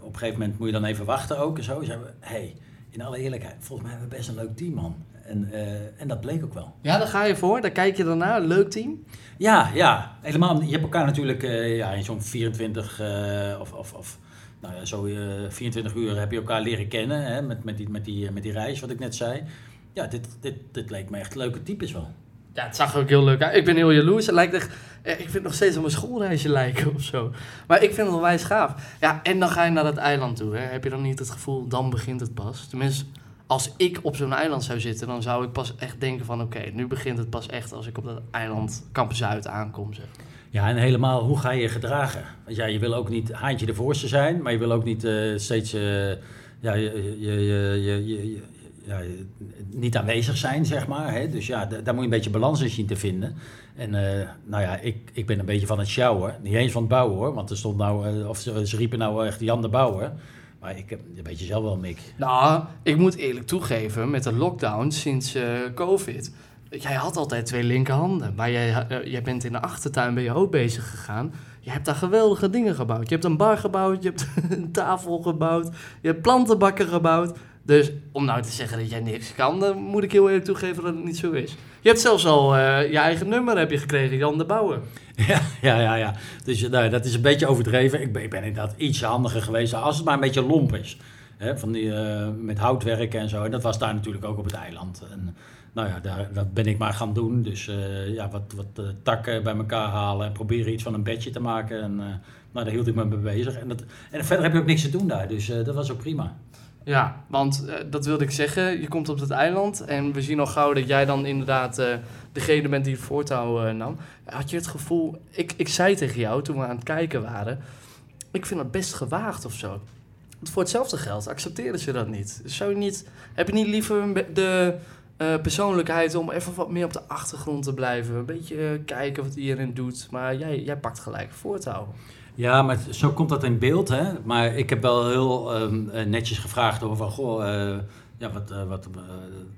op 0.00 0.12
een 0.12 0.18
gegeven 0.18 0.40
moment 0.40 0.58
moet 0.58 0.66
je 0.66 0.72
dan 0.72 0.84
even 0.84 1.04
wachten 1.04 1.38
ook 1.38 1.58
en 1.58 1.64
zo. 1.64 1.82
Zeiden 1.82 2.06
we, 2.06 2.12
hey, 2.20 2.56
in 2.90 3.02
alle 3.02 3.18
eerlijkheid, 3.18 3.54
volgens 3.58 3.88
mij 3.88 3.90
hebben 3.90 4.10
we 4.10 4.16
best 4.16 4.28
een 4.28 4.34
leuk 4.34 4.56
team, 4.56 4.74
man. 4.74 4.96
En, 5.28 5.48
eh, 5.52 6.00
en 6.00 6.08
dat 6.08 6.20
bleek 6.20 6.44
ook 6.44 6.54
wel. 6.54 6.74
Ja, 6.82 6.98
daar 6.98 7.06
ga 7.06 7.24
je 7.24 7.36
voor. 7.36 7.60
Daar 7.60 7.70
kijk 7.70 7.96
je 7.96 8.04
dan 8.04 8.18
naar. 8.18 8.40
Leuk 8.40 8.70
team. 8.70 9.04
Ja, 9.38 9.70
ja, 9.74 10.16
helemaal. 10.20 10.62
Je 10.62 10.70
hebt 10.70 10.82
elkaar 10.82 11.06
natuurlijk 11.06 11.42
eh, 11.42 11.76
ja, 11.76 11.90
in 11.90 12.04
zo'n 12.04 12.22
24 12.22 13.00
eh, 13.00 13.60
of, 13.60 13.72
of, 13.72 13.92
of 13.92 14.18
nou 14.60 14.74
ja, 14.74 14.84
zo 14.84 15.06
eh 15.06 15.14
24 15.48 15.94
uur 15.94 16.18
heb 16.18 16.30
je 16.30 16.36
elkaar 16.36 16.60
leren 16.60 16.88
kennen 16.88 17.22
hè, 17.22 17.42
met, 17.42 17.64
met, 17.64 17.76
die, 17.76 17.88
met, 17.88 18.04
die, 18.04 18.30
met 18.30 18.42
die 18.42 18.52
reis, 18.52 18.80
wat 18.80 18.90
ik 18.90 18.98
net 18.98 19.14
zei. 19.14 19.42
Ja, 19.92 20.06
dit, 20.06 20.28
dit, 20.40 20.54
dit 20.72 20.90
leek 20.90 21.10
me 21.10 21.18
echt 21.18 21.34
leuke 21.34 21.62
types 21.62 21.92
wel. 21.92 22.08
Ja, 22.52 22.64
het 22.64 22.76
zag 22.76 22.94
er 22.94 23.00
ook 23.00 23.08
heel 23.08 23.24
leuk 23.24 23.42
uit. 23.42 23.56
Ik 23.56 23.64
ben 23.64 23.76
heel 23.76 23.90
jaloers. 23.90 24.26
Het 24.26 24.34
lijkt 24.34 24.54
echt, 24.54 24.70
ik 25.02 25.16
vind 25.16 25.32
het 25.32 25.42
nog 25.42 25.54
steeds 25.54 25.76
op 25.76 25.84
een 25.84 25.90
schoolreisje 25.90 26.48
lijken 26.48 26.94
of 26.94 27.02
zo. 27.02 27.32
Maar 27.66 27.82
ik 27.82 27.94
vind 27.94 27.96
het 27.96 28.10
wel 28.10 28.20
wijs 28.20 28.44
gaaf. 28.44 28.96
Ja, 29.00 29.20
en 29.22 29.38
dan 29.38 29.48
ga 29.48 29.64
je 29.64 29.70
naar 29.70 29.84
dat 29.84 29.96
eiland 29.96 30.36
toe. 30.36 30.56
Hè. 30.56 30.62
Heb 30.62 30.84
je 30.84 30.90
dan 30.90 31.02
niet 31.02 31.18
het 31.18 31.30
gevoel, 31.30 31.68
dan 31.68 31.90
begint 31.90 32.20
het 32.20 32.34
pas? 32.34 32.66
Tenminste, 32.66 33.04
als 33.46 33.72
ik 33.76 33.98
op 34.02 34.16
zo'n 34.16 34.32
eiland 34.32 34.64
zou 34.64 34.80
zitten, 34.80 35.06
dan 35.06 35.22
zou 35.22 35.44
ik 35.44 35.52
pas 35.52 35.74
echt 35.76 36.00
denken 36.00 36.26
van... 36.26 36.40
Oké, 36.40 36.70
nu 36.72 36.86
begint 36.86 37.18
het 37.18 37.30
pas 37.30 37.46
echt 37.46 37.72
als 37.72 37.86
ik 37.86 37.98
op 37.98 38.04
dat 38.04 38.20
eiland 38.30 38.88
Kamp 38.92 39.12
Zuid 39.12 39.46
aankom. 39.46 39.90
Ja, 40.50 40.68
en 40.68 40.76
helemaal, 40.76 41.22
hoe 41.24 41.38
ga 41.38 41.50
je 41.50 41.60
je 41.60 41.68
gedragen? 41.68 42.24
Want 42.44 42.56
ja, 42.56 42.64
je 42.66 42.78
wil 42.78 42.94
ook 42.94 43.08
niet 43.08 43.32
haantje 43.32 43.66
de 43.66 43.74
voorste 43.74 44.08
zijn, 44.08 44.42
maar 44.42 44.52
je 44.52 44.58
wil 44.58 44.72
ook 44.72 44.84
niet 44.84 45.04
eh, 45.04 45.14
steeds... 45.36 45.72
eh, 45.72 46.10
ja, 46.60 46.74
je, 46.74 47.16
je, 47.18 47.32
je, 47.84 48.06
je, 48.06 48.42
ja, 48.84 49.00
niet 49.70 49.96
aanwezig 49.96 50.36
zijn, 50.36 50.66
zeg 50.66 50.86
maar. 50.86 51.12
Hè? 51.12 51.28
Dus 51.28 51.46
ja, 51.46 51.66
daar 51.66 51.82
moet 51.84 51.96
je 51.96 52.02
een 52.02 52.16
beetje 52.16 52.30
balans 52.30 52.60
in 52.60 52.70
zien 52.70 52.86
te 52.86 52.96
vinden. 52.96 53.36
En 53.76 53.94
uh, 53.94 54.28
nou 54.44 54.62
ja, 54.62 54.78
ik, 54.78 55.10
ik 55.12 55.26
ben 55.26 55.38
een 55.38 55.46
beetje 55.46 55.66
van 55.66 55.78
het 55.78 55.88
sjouwen. 55.88 56.36
Niet 56.42 56.54
eens 56.54 56.72
van 56.72 56.82
het 56.82 56.90
bouwen 56.90 57.16
hoor, 57.16 57.34
want 57.34 57.50
er 57.50 57.56
stond 57.56 57.76
nou, 57.76 58.24
of 58.24 58.38
ze, 58.38 58.66
ze, 58.66 58.76
riepen 58.76 58.98
nou 58.98 59.26
echt 59.26 59.40
Jan 59.40 59.62
de 59.62 59.68
Bouwer. 59.68 60.12
Maar 60.66 60.78
ik 60.78 60.90
heb 60.90 61.00
een 61.16 61.22
beetje 61.22 61.44
zelf 61.44 61.62
wel, 61.62 61.76
Mick. 61.76 61.98
Nou, 62.16 62.64
ik 62.82 62.96
moet 62.96 63.16
eerlijk 63.16 63.46
toegeven, 63.46 64.10
met 64.10 64.22
de 64.22 64.32
lockdown 64.32 64.90
sinds 64.90 65.36
uh, 65.36 65.44
COVID... 65.74 66.32
Jij 66.70 66.94
had 66.94 67.16
altijd 67.16 67.46
twee 67.46 67.62
linkerhanden, 67.62 68.34
maar 68.34 68.50
jij, 68.50 68.86
jij 69.04 69.22
bent 69.22 69.44
in 69.44 69.52
de 69.52 69.60
achtertuin 69.60 70.14
ben 70.14 70.22
je 70.22 70.34
ook 70.34 70.50
bezig 70.50 70.90
gegaan. 70.90 71.32
Je 71.60 71.70
hebt 71.70 71.84
daar 71.84 71.94
geweldige 71.94 72.50
dingen 72.50 72.74
gebouwd. 72.74 73.08
Je 73.08 73.14
hebt 73.14 73.24
een 73.24 73.36
bar 73.36 73.58
gebouwd, 73.58 74.02
je 74.02 74.08
hebt 74.08 74.26
een 74.58 74.72
tafel 74.72 75.18
gebouwd, 75.18 75.68
je 76.00 76.08
hebt 76.08 76.22
plantenbakken 76.22 76.88
gebouwd. 76.88 77.38
Dus 77.62 77.92
om 78.12 78.24
nou 78.24 78.42
te 78.42 78.52
zeggen 78.52 78.78
dat 78.78 78.90
jij 78.90 79.00
niks 79.00 79.34
kan, 79.34 79.60
dan 79.60 79.76
moet 79.76 80.02
ik 80.02 80.12
heel 80.12 80.28
eerlijk 80.28 80.44
toegeven 80.44 80.82
dat 80.82 80.94
het 80.94 81.04
niet 81.04 81.16
zo 81.16 81.32
is. 81.32 81.56
Je 81.86 81.92
hebt 81.92 82.04
zelfs 82.04 82.26
al 82.26 82.56
uh, 82.56 82.90
je 82.90 82.98
eigen 82.98 83.28
nummer 83.28 83.58
heb 83.58 83.70
je 83.70 83.78
gekregen, 83.78 84.16
Jan 84.16 84.38
de 84.38 84.44
Bouwer. 84.44 84.78
Ja, 85.26 85.40
ja, 85.62 85.80
ja. 85.80 85.94
ja. 85.94 86.14
Dus 86.44 86.68
nou, 86.68 86.88
dat 86.88 87.04
is 87.04 87.14
een 87.14 87.20
beetje 87.20 87.46
overdreven. 87.46 88.00
Ik 88.00 88.12
ben, 88.12 88.22
ik 88.22 88.30
ben 88.30 88.44
inderdaad 88.44 88.74
iets 88.76 89.02
handiger 89.02 89.42
geweest, 89.42 89.74
als 89.74 89.96
het 89.96 90.04
maar 90.04 90.14
een 90.14 90.20
beetje 90.20 90.42
lomp 90.42 90.74
is. 90.74 90.98
Hè, 91.36 91.58
van 91.58 91.72
die, 91.72 91.84
uh, 91.84 92.28
met 92.38 92.58
houtwerken 92.58 93.20
en 93.20 93.28
zo. 93.28 93.44
En 93.44 93.50
dat 93.50 93.62
was 93.62 93.78
daar 93.78 93.94
natuurlijk 93.94 94.24
ook 94.24 94.38
op 94.38 94.44
het 94.44 94.54
eiland. 94.54 95.02
En, 95.12 95.36
nou 95.72 95.88
ja, 95.88 96.00
daar, 96.00 96.28
dat 96.32 96.54
ben 96.54 96.66
ik 96.66 96.78
maar 96.78 96.92
gaan 96.92 97.12
doen. 97.12 97.42
Dus 97.42 97.70
ja, 98.06 98.28
wat, 98.28 98.54
wat 98.56 98.86
takken 99.02 99.42
bij 99.42 99.56
elkaar 99.56 99.88
halen 99.88 100.26
en 100.26 100.32
proberen 100.32 100.72
iets 100.72 100.82
van 100.82 100.94
een 100.94 101.02
bedje 101.02 101.30
te 101.30 101.40
maken. 101.40 101.82
En 101.82 101.96
nou, 101.96 102.64
daar 102.64 102.68
hield 102.68 102.86
ik 102.86 102.94
me 102.94 103.04
mee 103.04 103.18
bezig. 103.18 103.58
En, 103.58 103.68
dat, 103.68 103.84
en 104.10 104.24
verder 104.24 104.44
heb 104.44 104.54
je 104.54 104.60
ook 104.60 104.66
niks 104.66 104.82
te 104.82 104.90
doen 104.90 105.06
daar, 105.08 105.28
dus 105.28 105.46
dat 105.46 105.74
was 105.74 105.90
ook 105.90 105.98
prima. 105.98 106.36
Ja, 106.86 107.24
want 107.26 107.64
uh, 107.66 107.74
dat 107.90 108.04
wilde 108.04 108.24
ik 108.24 108.30
zeggen. 108.30 108.80
Je 108.80 108.88
komt 108.88 109.08
op 109.08 109.20
het 109.20 109.30
eiland 109.30 109.80
en 109.80 110.12
we 110.12 110.22
zien 110.22 110.40
al 110.40 110.46
gauw 110.46 110.72
dat 110.72 110.86
jij 110.86 111.04
dan 111.04 111.26
inderdaad 111.26 111.78
uh, 111.78 111.94
degene 112.32 112.68
bent 112.68 112.84
die 112.84 112.94
het 112.94 113.02
voortouw 113.02 113.66
uh, 113.66 113.72
nam. 113.72 113.96
Had 114.24 114.50
je 114.50 114.56
het 114.56 114.66
gevoel, 114.66 115.22
ik, 115.30 115.52
ik 115.56 115.68
zei 115.68 115.96
tegen 115.96 116.20
jou 116.20 116.42
toen 116.42 116.58
we 116.58 116.66
aan 116.66 116.76
het 116.76 116.84
kijken 116.84 117.22
waren, 117.22 117.60
ik 118.30 118.46
vind 118.46 118.60
het 118.60 118.70
best 118.70 118.94
gewaagd 118.94 119.44
of 119.44 119.52
zo. 119.52 119.68
Want 120.38 120.50
voor 120.50 120.62
hetzelfde 120.62 120.96
geld 120.96 121.28
accepteren 121.28 121.78
ze 121.78 121.92
dat 121.92 122.08
niet. 122.08 122.42
Zou 122.44 122.70
je 122.70 122.76
niet 122.76 123.08
heb 123.34 123.46
je 123.46 123.52
niet 123.52 123.66
liever 123.66 124.24
de 124.34 124.74
persoonlijkheid 125.16 126.14
om 126.14 126.30
even 126.30 126.54
wat 126.54 126.70
meer 126.70 126.84
op 126.84 126.92
de 126.92 127.02
achtergrond 127.06 127.64
te 127.64 127.74
blijven? 127.74 128.14
Een 128.14 128.24
beetje 128.24 128.80
kijken 128.84 129.22
wat 129.22 129.34
iedereen 129.34 129.74
doet, 129.74 130.08
maar 130.10 130.36
jij, 130.36 130.60
jij 130.62 130.76
pakt 130.76 130.98
gelijk 130.98 131.32
voortouw. 131.32 131.88
Ja, 132.36 132.62
maar 132.62 132.78
zo 132.90 133.10
komt 133.10 133.28
dat 133.28 133.44
in 133.44 133.58
beeld. 133.58 133.88
Hè? 133.88 134.12
Maar 134.24 134.54
ik 134.54 134.70
heb 134.70 134.82
wel 134.82 135.08
heel 135.08 135.60
um, 135.60 135.90
netjes 136.08 136.38
gevraagd 136.38 136.82
over 136.82 136.96
van, 136.96 137.10
goh, 137.10 137.44
uh, 137.44 137.76
ja, 138.18 138.32
wat, 138.32 138.50
uh, 138.50 138.62
wat 138.68 138.88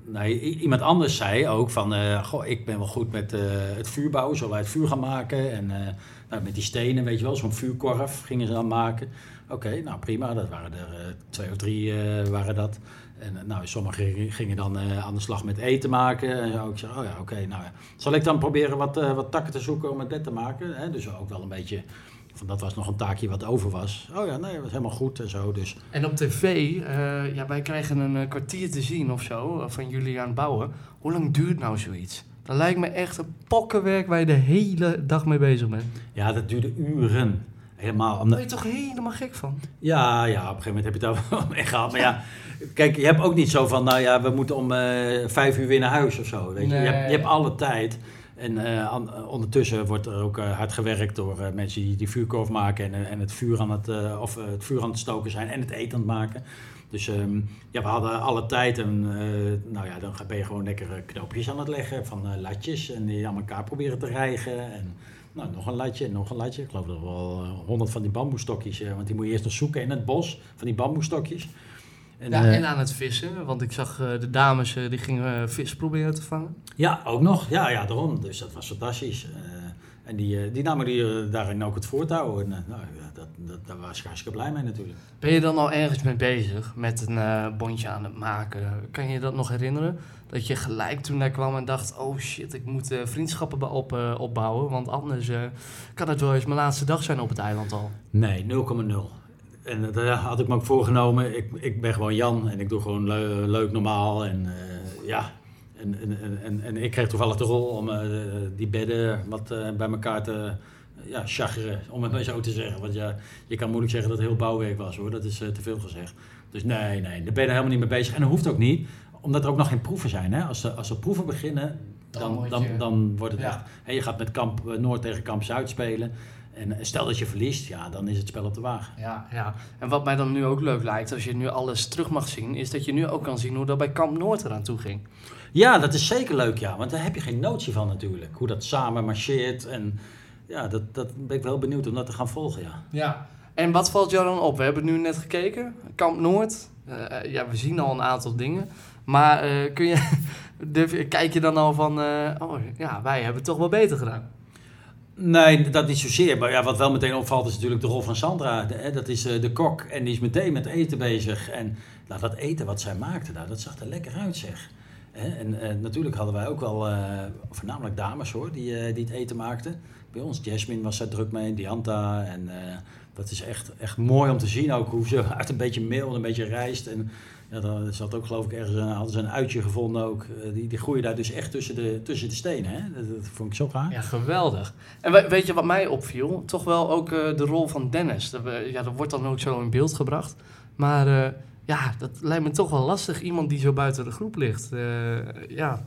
nou, 0.04 0.28
iemand 0.38 0.80
anders 0.80 1.16
zei 1.16 1.48
ook 1.48 1.70
van, 1.70 1.94
goh, 2.24 2.46
ik 2.46 2.64
ben 2.66 2.78
wel 2.78 2.86
goed 2.86 3.12
met 3.12 3.30
het 3.76 3.88
vuur 3.88 4.10
bouwen, 4.10 4.36
zullen 4.36 4.52
wij 4.52 4.60
het 4.60 4.70
vuur 4.70 4.88
gaan 4.88 4.98
maken? 4.98 5.52
En 5.52 5.66
nou, 6.28 6.42
met 6.42 6.54
die 6.54 6.62
stenen, 6.62 7.04
weet 7.04 7.18
je 7.18 7.24
wel, 7.24 7.36
zo'n 7.36 7.52
vuurkorf 7.52 8.22
gingen 8.24 8.46
ze 8.46 8.52
dan 8.52 8.66
maken. 8.66 9.08
Oké, 9.48 9.80
nou 9.80 9.98
prima, 9.98 10.34
dat 10.34 10.48
waren 10.48 10.72
er 10.72 11.16
twee 11.30 11.50
of 11.50 11.56
drie 11.56 11.94
waren 12.30 12.54
dat. 12.54 12.78
En 13.18 13.46
nou, 13.46 13.66
sommigen 13.66 14.30
gingen 14.30 14.56
dan 14.56 14.78
aan 14.78 15.14
de 15.14 15.20
slag 15.20 15.44
met 15.44 15.58
eten 15.58 15.90
maken. 15.90 16.42
En 16.42 16.52
zo. 16.52 16.68
Ik 16.68 16.78
zei, 16.78 16.92
oh 16.98 17.04
ja, 17.04 17.16
oké, 17.20 17.46
nou 17.46 17.62
ja. 17.62 17.72
Zal 17.96 18.14
ik 18.14 18.24
dan 18.24 18.38
proberen 18.38 18.76
wat, 18.76 18.94
wat 18.94 19.30
takken 19.30 19.52
te 19.52 19.60
zoeken 19.60 19.90
om 19.90 19.98
het 19.98 20.08
bed 20.08 20.24
te 20.24 20.30
maken? 20.30 20.74
Hè? 20.74 20.90
Dus 20.90 21.16
ook 21.16 21.28
wel 21.28 21.42
een 21.42 21.48
beetje 21.48 21.82
van 22.38 22.46
dat 22.46 22.60
was 22.60 22.74
nog 22.74 22.86
een 22.86 22.96
taakje 22.96 23.28
wat 23.28 23.44
over 23.44 23.70
was. 23.70 24.08
Oh 24.14 24.26
ja, 24.26 24.36
nee, 24.36 24.52
dat 24.52 24.62
was 24.62 24.70
helemaal 24.70 24.90
goed 24.90 25.20
en 25.20 25.30
zo. 25.30 25.52
Dus. 25.52 25.76
En 25.90 26.06
op 26.06 26.16
tv, 26.16 26.42
uh, 26.42 27.34
ja, 27.34 27.46
wij 27.46 27.62
krijgen 27.62 27.98
een 27.98 28.16
uh, 28.16 28.28
kwartier 28.28 28.70
te 28.70 28.82
zien 28.82 29.12
of 29.12 29.22
zo 29.22 29.64
van 29.68 29.88
jullie 29.88 30.20
aan 30.20 30.26
het 30.26 30.34
bouwen. 30.34 30.70
Hoe 30.98 31.12
lang 31.12 31.34
duurt 31.34 31.58
nou 31.58 31.78
zoiets? 31.78 32.24
Dat 32.42 32.56
lijkt 32.56 32.78
me 32.78 32.86
echt 32.86 33.18
een 33.18 33.34
pokkenwerk 33.48 34.06
waar 34.06 34.20
je 34.20 34.26
de 34.26 34.32
hele 34.32 35.06
dag 35.06 35.26
mee 35.26 35.38
bezig 35.38 35.68
bent. 35.68 35.84
Ja, 36.12 36.32
dat 36.32 36.48
duurde 36.48 36.74
uren. 36.76 37.44
Helemaal. 37.76 38.18
Daar 38.18 38.26
ben 38.28 38.40
je 38.40 38.44
toch 38.44 38.62
helemaal 38.62 39.12
gek 39.12 39.34
van? 39.34 39.60
Ja, 39.78 40.24
ja, 40.24 40.40
op 40.50 40.56
een 40.56 40.62
gegeven 40.62 40.74
moment 40.74 40.84
heb 40.84 41.02
je 41.02 41.06
het 41.06 41.28
wel 41.30 41.46
mee 41.54 41.64
gehad. 41.64 41.92
Maar 41.92 42.00
ja, 42.00 42.22
kijk, 42.74 42.96
je 42.96 43.04
hebt 43.04 43.20
ook 43.20 43.34
niet 43.34 43.50
zo 43.50 43.66
van, 43.66 43.84
nou 43.84 44.00
ja, 44.00 44.22
we 44.22 44.30
moeten 44.30 44.56
om 44.56 44.72
uh, 44.72 44.78
vijf 45.26 45.58
uur 45.58 45.66
weer 45.66 45.80
naar 45.80 45.90
huis 45.90 46.18
of 46.18 46.26
zo. 46.26 46.52
Weet 46.52 46.62
je? 46.62 46.68
Nee. 46.68 46.82
Je, 46.82 46.88
hebt, 46.88 47.10
je 47.10 47.16
hebt 47.16 47.28
alle 47.28 47.54
tijd. 47.54 47.98
En 48.38 48.52
uh, 48.52 48.96
ondertussen 49.28 49.86
wordt 49.86 50.06
er 50.06 50.22
ook 50.22 50.38
uh, 50.38 50.56
hard 50.56 50.72
gewerkt 50.72 51.16
door 51.16 51.36
mensen 51.54 51.82
die, 51.82 51.96
die 51.96 52.08
vuurkorf 52.08 52.48
maken 52.48 52.94
en, 52.94 53.08
en 53.08 53.20
het, 53.20 53.32
vuur 53.32 53.60
aan 53.60 53.70
het, 53.70 53.88
of, 54.20 54.34
het 54.34 54.64
vuur 54.64 54.82
aan 54.82 54.90
het 54.90 54.98
stoken 54.98 55.30
zijn 55.30 55.48
en 55.48 55.60
het 55.60 55.70
eten 55.70 55.92
aan 55.92 55.98
het 55.98 56.06
maken. 56.06 56.42
Dus 56.90 57.08
um, 57.08 57.48
ja, 57.70 57.82
we 57.82 57.88
hadden 57.88 58.20
alle 58.20 58.46
tijd 58.46 58.78
en 58.78 59.00
nou 59.72 59.86
ja, 59.86 59.98
dan 59.98 60.12
ben 60.26 60.36
je 60.36 60.44
gewoon 60.44 60.64
lekker 60.64 61.02
knoopjes 61.06 61.50
aan 61.50 61.58
het 61.58 61.68
leggen 61.68 62.06
van 62.06 62.40
latjes 62.40 62.90
en 62.90 63.06
die 63.06 63.28
aan 63.28 63.36
elkaar 63.36 63.64
proberen 63.64 63.98
te 63.98 64.06
rijgen. 64.06 64.72
En 64.72 64.94
nou, 65.32 65.48
nog 65.54 65.66
een 65.66 65.74
latje 65.74 66.04
en 66.04 66.12
nog 66.12 66.30
een 66.30 66.36
latje. 66.36 66.62
Ik 66.62 66.70
geloof 66.70 66.86
dat 66.86 67.00
wel 67.00 67.44
honderd 67.66 67.90
van 67.90 68.02
die 68.02 68.10
bamboestokjes, 68.10 68.82
want 68.94 69.06
die 69.06 69.16
moet 69.16 69.26
je 69.26 69.32
eerst 69.32 69.44
nog 69.44 69.52
zoeken 69.52 69.82
in 69.82 69.90
het 69.90 70.04
bos, 70.04 70.40
van 70.56 70.66
die 70.66 70.76
bamboestokjes. 70.76 71.48
En, 72.18 72.30
ja, 72.30 72.44
en 72.44 72.66
aan 72.66 72.78
het 72.78 72.92
vissen, 72.92 73.44
want 73.44 73.62
ik 73.62 73.72
zag 73.72 74.00
uh, 74.00 74.20
de 74.20 74.30
dames 74.30 74.76
uh, 74.76 74.90
die 74.90 74.98
gingen 74.98 75.50
vis 75.50 75.76
proberen 75.76 76.14
te 76.14 76.22
vangen. 76.22 76.56
Ja, 76.76 77.00
ook 77.04 77.20
nog. 77.20 77.50
Ja, 77.50 77.70
ja 77.70 77.84
daarom. 77.86 78.20
Dus 78.20 78.38
dat 78.38 78.52
was 78.52 78.66
fantastisch. 78.66 79.24
Uh, 79.24 79.32
en 80.04 80.16
die, 80.16 80.50
die 80.50 80.62
namen 80.62 80.86
die, 80.86 81.28
daarin 81.28 81.64
ook 81.64 81.74
het 81.74 81.86
voortouw. 81.86 82.40
En 82.40 82.48
nou, 82.48 82.80
dat, 83.14 83.28
dat, 83.36 83.66
daar 83.66 83.78
was 83.78 83.98
ik 83.98 84.04
hartstikke 84.04 84.38
blij 84.38 84.52
mee 84.52 84.62
natuurlijk. 84.62 84.98
Ben 85.18 85.32
je 85.32 85.40
dan 85.40 85.58
al 85.58 85.72
ergens 85.72 86.02
mee 86.02 86.16
bezig 86.16 86.72
met 86.76 87.04
een 87.08 87.56
bondje 87.56 87.88
aan 87.88 88.04
het 88.04 88.16
maken? 88.18 88.88
Kan 88.90 89.08
je 89.08 89.20
dat 89.20 89.34
nog 89.34 89.48
herinneren? 89.48 89.98
Dat 90.26 90.46
je 90.46 90.56
gelijk 90.56 91.00
toen 91.00 91.18
daar 91.18 91.30
kwam 91.30 91.56
en 91.56 91.64
dacht, 91.64 91.98
oh 91.98 92.18
shit, 92.18 92.54
ik 92.54 92.64
moet 92.64 92.94
vriendschappen 93.04 93.70
op, 93.70 93.92
opbouwen. 94.18 94.70
Want 94.70 94.88
anders 94.88 95.30
kan 95.94 96.08
het 96.08 96.20
wel 96.20 96.34
eens 96.34 96.44
mijn 96.44 96.56
laatste 96.56 96.84
dag 96.84 97.02
zijn 97.02 97.20
op 97.20 97.28
het 97.28 97.38
eiland 97.38 97.72
al. 97.72 97.90
Nee, 98.10 98.46
0,0 98.48 99.17
en 99.68 99.92
daar 99.92 100.16
had 100.16 100.40
ik 100.40 100.48
me 100.48 100.54
ook 100.54 100.64
voorgenomen. 100.64 101.36
Ik, 101.36 101.46
ik 101.54 101.80
ben 101.80 101.94
gewoon 101.94 102.14
Jan 102.14 102.48
en 102.48 102.60
ik 102.60 102.68
doe 102.68 102.80
gewoon 102.80 103.08
leuk 103.50 103.72
normaal. 103.72 104.24
En 104.24 104.44
uh, 104.44 105.06
ja, 105.06 105.32
en, 105.76 105.98
en, 106.00 106.38
en, 106.42 106.60
en, 106.62 106.76
ik 106.76 106.90
kreeg 106.90 107.08
toevallig 107.08 107.36
de 107.36 107.44
rol 107.44 107.66
om 107.66 107.88
uh, 107.88 108.00
die 108.56 108.66
bedden 108.66 109.28
wat 109.28 109.50
uh, 109.52 109.70
bij 109.70 109.88
elkaar 109.88 110.22
te 110.22 110.52
ja, 111.04 111.22
chageren, 111.26 111.80
om 111.90 112.02
het 112.02 112.12
maar 112.12 112.22
zo 112.22 112.40
te 112.40 112.50
zeggen. 112.50 112.80
Want 112.80 112.94
ja, 112.94 113.16
je 113.46 113.56
kan 113.56 113.68
moeilijk 113.68 113.92
zeggen 113.92 114.10
dat 114.10 114.18
het 114.18 114.28
heel 114.28 114.36
bouwwerk 114.36 114.78
was 114.78 114.96
hoor, 114.96 115.10
dat 115.10 115.24
is 115.24 115.38
te 115.38 115.62
veel 115.62 115.78
gezegd. 115.78 116.14
Dus 116.50 116.64
nee, 116.64 117.00
nee, 117.00 117.22
daar 117.22 117.32
ben 117.32 117.44
je 117.44 117.50
helemaal 117.50 117.70
niet 117.70 117.78
mee 117.78 117.88
bezig. 117.88 118.14
En 118.14 118.20
dat 118.20 118.30
hoeft 118.30 118.48
ook 118.48 118.58
niet, 118.58 118.88
omdat 119.20 119.44
er 119.44 119.50
ook 119.50 119.56
nog 119.56 119.68
geen 119.68 119.80
proeven 119.80 120.10
zijn. 120.10 120.32
Hè? 120.32 120.42
Als, 120.42 120.76
als 120.76 120.90
er 120.90 120.96
proeven 120.96 121.26
beginnen, 121.26 121.78
dan, 122.10 122.34
dan, 122.34 122.48
dan, 122.48 122.66
dan 122.78 123.16
wordt 123.16 123.32
het 123.32 123.42
ja. 123.42 123.64
echt... 123.84 123.94
Je 123.94 124.02
gaat 124.02 124.18
met 124.18 124.30
kamp 124.30 124.78
Noord 124.78 125.02
tegen 125.02 125.22
kamp 125.22 125.42
Zuid 125.42 125.68
spelen. 125.68 126.12
En 126.58 126.86
stel 126.86 127.04
dat 127.04 127.18
je 127.18 127.26
verliest, 127.26 127.68
ja, 127.68 127.88
dan 127.88 128.08
is 128.08 128.18
het 128.18 128.28
spel 128.28 128.44
op 128.44 128.54
de 128.54 128.60
wagen. 128.60 128.92
Ja, 128.96 129.26
ja. 129.32 129.54
En 129.78 129.88
wat 129.88 130.04
mij 130.04 130.16
dan 130.16 130.32
nu 130.32 130.44
ook 130.44 130.60
leuk 130.60 130.82
lijkt, 130.82 131.12
als 131.12 131.24
je 131.24 131.36
nu 131.36 131.48
alles 131.48 131.88
terug 131.88 132.10
mag 132.10 132.28
zien, 132.28 132.54
is 132.54 132.70
dat 132.70 132.84
je 132.84 132.92
nu 132.92 133.06
ook 133.06 133.24
kan 133.24 133.38
zien 133.38 133.56
hoe 133.56 133.66
dat 133.66 133.78
bij 133.78 133.92
Kamp 133.92 134.18
Noord 134.18 134.44
eraan 134.44 134.62
toe 134.62 134.78
ging. 134.78 135.00
Ja, 135.52 135.78
dat 135.78 135.94
is 135.94 136.06
zeker 136.06 136.36
leuk, 136.36 136.58
ja. 136.58 136.76
Want 136.76 136.90
daar 136.90 137.02
heb 137.02 137.14
je 137.14 137.20
geen 137.20 137.40
notie 137.40 137.72
van 137.72 137.86
natuurlijk. 137.86 138.30
Hoe 138.34 138.46
dat 138.46 138.64
samen 138.64 139.04
marcheert. 139.04 139.66
En 139.66 139.98
ja, 140.46 140.68
dat, 140.68 140.94
dat 140.94 141.26
ben 141.26 141.36
ik 141.36 141.42
wel 141.42 141.58
benieuwd 141.58 141.86
om 141.86 141.94
dat 141.94 142.06
te 142.06 142.12
gaan 142.12 142.28
volgen, 142.28 142.62
ja. 142.62 142.82
Ja. 142.90 143.26
En 143.54 143.72
wat 143.72 143.90
valt 143.90 144.10
jou 144.10 144.24
dan 144.24 144.40
op? 144.40 144.56
We 144.56 144.62
hebben 144.62 144.82
het 144.82 144.92
nu 144.92 144.98
net 144.98 145.16
gekeken. 145.16 145.74
Kamp 145.94 146.20
Noord. 146.20 146.68
Uh, 146.88 147.32
ja, 147.32 147.48
we 147.48 147.56
zien 147.56 147.78
al 147.78 147.92
een 147.92 148.02
aantal 148.02 148.36
dingen. 148.36 148.68
Maar 149.04 149.50
uh, 149.50 149.74
kun 149.74 149.86
je, 150.96 151.06
kijk 151.08 151.32
je 151.32 151.40
dan 151.40 151.56
al 151.56 151.72
van, 151.72 152.00
uh, 152.00 152.30
oh 152.38 152.60
ja, 152.76 153.02
wij 153.02 153.16
hebben 153.16 153.36
het 153.36 153.44
toch 153.44 153.58
wel 153.58 153.68
beter 153.68 153.98
gedaan. 153.98 154.30
Nee, 155.20 155.70
dat 155.70 155.86
niet 155.86 155.98
zozeer. 155.98 156.38
Maar 156.38 156.50
ja, 156.50 156.62
wat 156.62 156.76
wel 156.76 156.92
meteen 156.92 157.14
opvalt 157.14 157.46
is 157.46 157.54
natuurlijk 157.54 157.80
de 157.80 157.86
rol 157.86 158.02
van 158.02 158.16
Sandra. 158.16 158.66
hè, 158.66 158.90
dat 158.90 159.08
is 159.08 159.26
uh, 159.26 159.40
de 159.40 159.52
kok 159.52 159.80
en 159.80 160.04
die 160.04 160.12
is 160.12 160.20
meteen 160.20 160.52
met 160.52 160.66
eten 160.66 160.98
bezig. 160.98 161.50
En 161.50 161.76
nou, 162.08 162.20
dat 162.20 162.34
eten 162.34 162.66
wat 162.66 162.80
zij 162.80 162.94
maakte, 162.94 163.32
nou, 163.32 163.48
dat 163.48 163.60
zag 163.60 163.78
er 163.78 163.86
lekker 163.86 164.12
uit 164.12 164.36
zeg. 164.36 164.70
Hè? 165.12 165.28
En 165.28 165.54
uh, 165.54 165.82
natuurlijk 165.82 166.16
hadden 166.16 166.34
wij 166.34 166.46
ook 166.46 166.60
wel, 166.60 166.88
uh, 166.88 167.22
voornamelijk 167.50 167.96
dames 167.96 168.32
hoor, 168.32 168.52
die, 168.52 168.92
die 168.92 169.04
het 169.04 169.12
eten 169.12 169.36
maakten. 169.36 169.80
Bij 170.12 170.22
ons, 170.22 170.40
Jasmine 170.42 170.82
was 170.82 170.98
daar 170.98 171.08
druk 171.08 171.32
mee, 171.32 171.54
Dianta. 171.54 172.24
En 172.24 172.50
dat 173.14 173.30
is 173.30 173.42
echt, 173.42 173.72
echt 173.78 173.96
mooi 173.96 174.30
om 174.30 174.38
te 174.38 174.46
zien 174.46 174.72
ook 174.72 174.88
hoe 174.88 175.08
ze 175.08 175.24
uit 175.38 175.48
een 175.48 175.56
beetje 175.56 175.80
meel 175.80 176.08
en 176.08 176.14
een 176.14 176.22
beetje 176.22 176.44
rijst. 176.44 176.86
En 176.86 177.10
ja, 177.50 177.60
dan 177.60 177.92
zat 177.92 178.14
ook 178.14 178.26
geloof 178.26 178.44
ik 178.44 178.52
ergens, 178.52 178.76
een, 178.76 178.88
hadden 178.88 179.12
ze 179.12 179.18
een 179.18 179.28
uitje 179.28 179.62
gevonden 179.62 180.04
ook. 180.04 180.22
Eh, 180.22 180.52
die, 180.52 180.66
die 180.66 180.78
groeien 180.78 181.02
daar 181.02 181.14
dus 181.14 181.30
echt 181.30 181.50
tussen 181.50 181.74
de, 181.74 182.00
tussen 182.02 182.28
de 182.28 182.34
stenen. 182.34 182.70
Hè? 182.70 182.80
Dat, 182.92 183.26
vond 183.32 183.48
ik 183.50 183.56
zo 183.56 183.68
gaaf. 183.68 183.92
Ja, 183.92 184.00
geweldig. 184.00 184.74
En 185.00 185.28
weet 185.28 185.46
je 185.46 185.54
wat 185.54 185.64
mij 185.64 185.86
opviel? 185.86 186.42
Toch 186.46 186.64
wel 186.64 186.90
ook 186.90 187.10
uh, 187.10 187.36
de 187.36 187.44
rol 187.44 187.68
van 187.68 187.90
Dennis. 187.90 188.30
Dat, 188.30 188.42
ja, 188.72 188.82
dat 188.82 188.96
wordt 188.96 189.10
dan 189.10 189.26
ook 189.26 189.40
zo 189.40 189.60
in 189.60 189.70
beeld 189.70 189.94
gebracht. 189.94 190.36
Maar 190.76 191.06
uh, 191.06 191.28
ja, 191.64 191.94
dat 191.98 192.10
lijkt 192.20 192.44
me 192.44 192.50
toch 192.50 192.70
wel 192.70 192.84
lastig. 192.84 193.20
Iemand 193.20 193.48
die 193.48 193.58
zo 193.58 193.72
buiten 193.72 194.04
de 194.04 194.10
groep 194.10 194.36
ligt. 194.36 194.68
ja. 195.48 195.84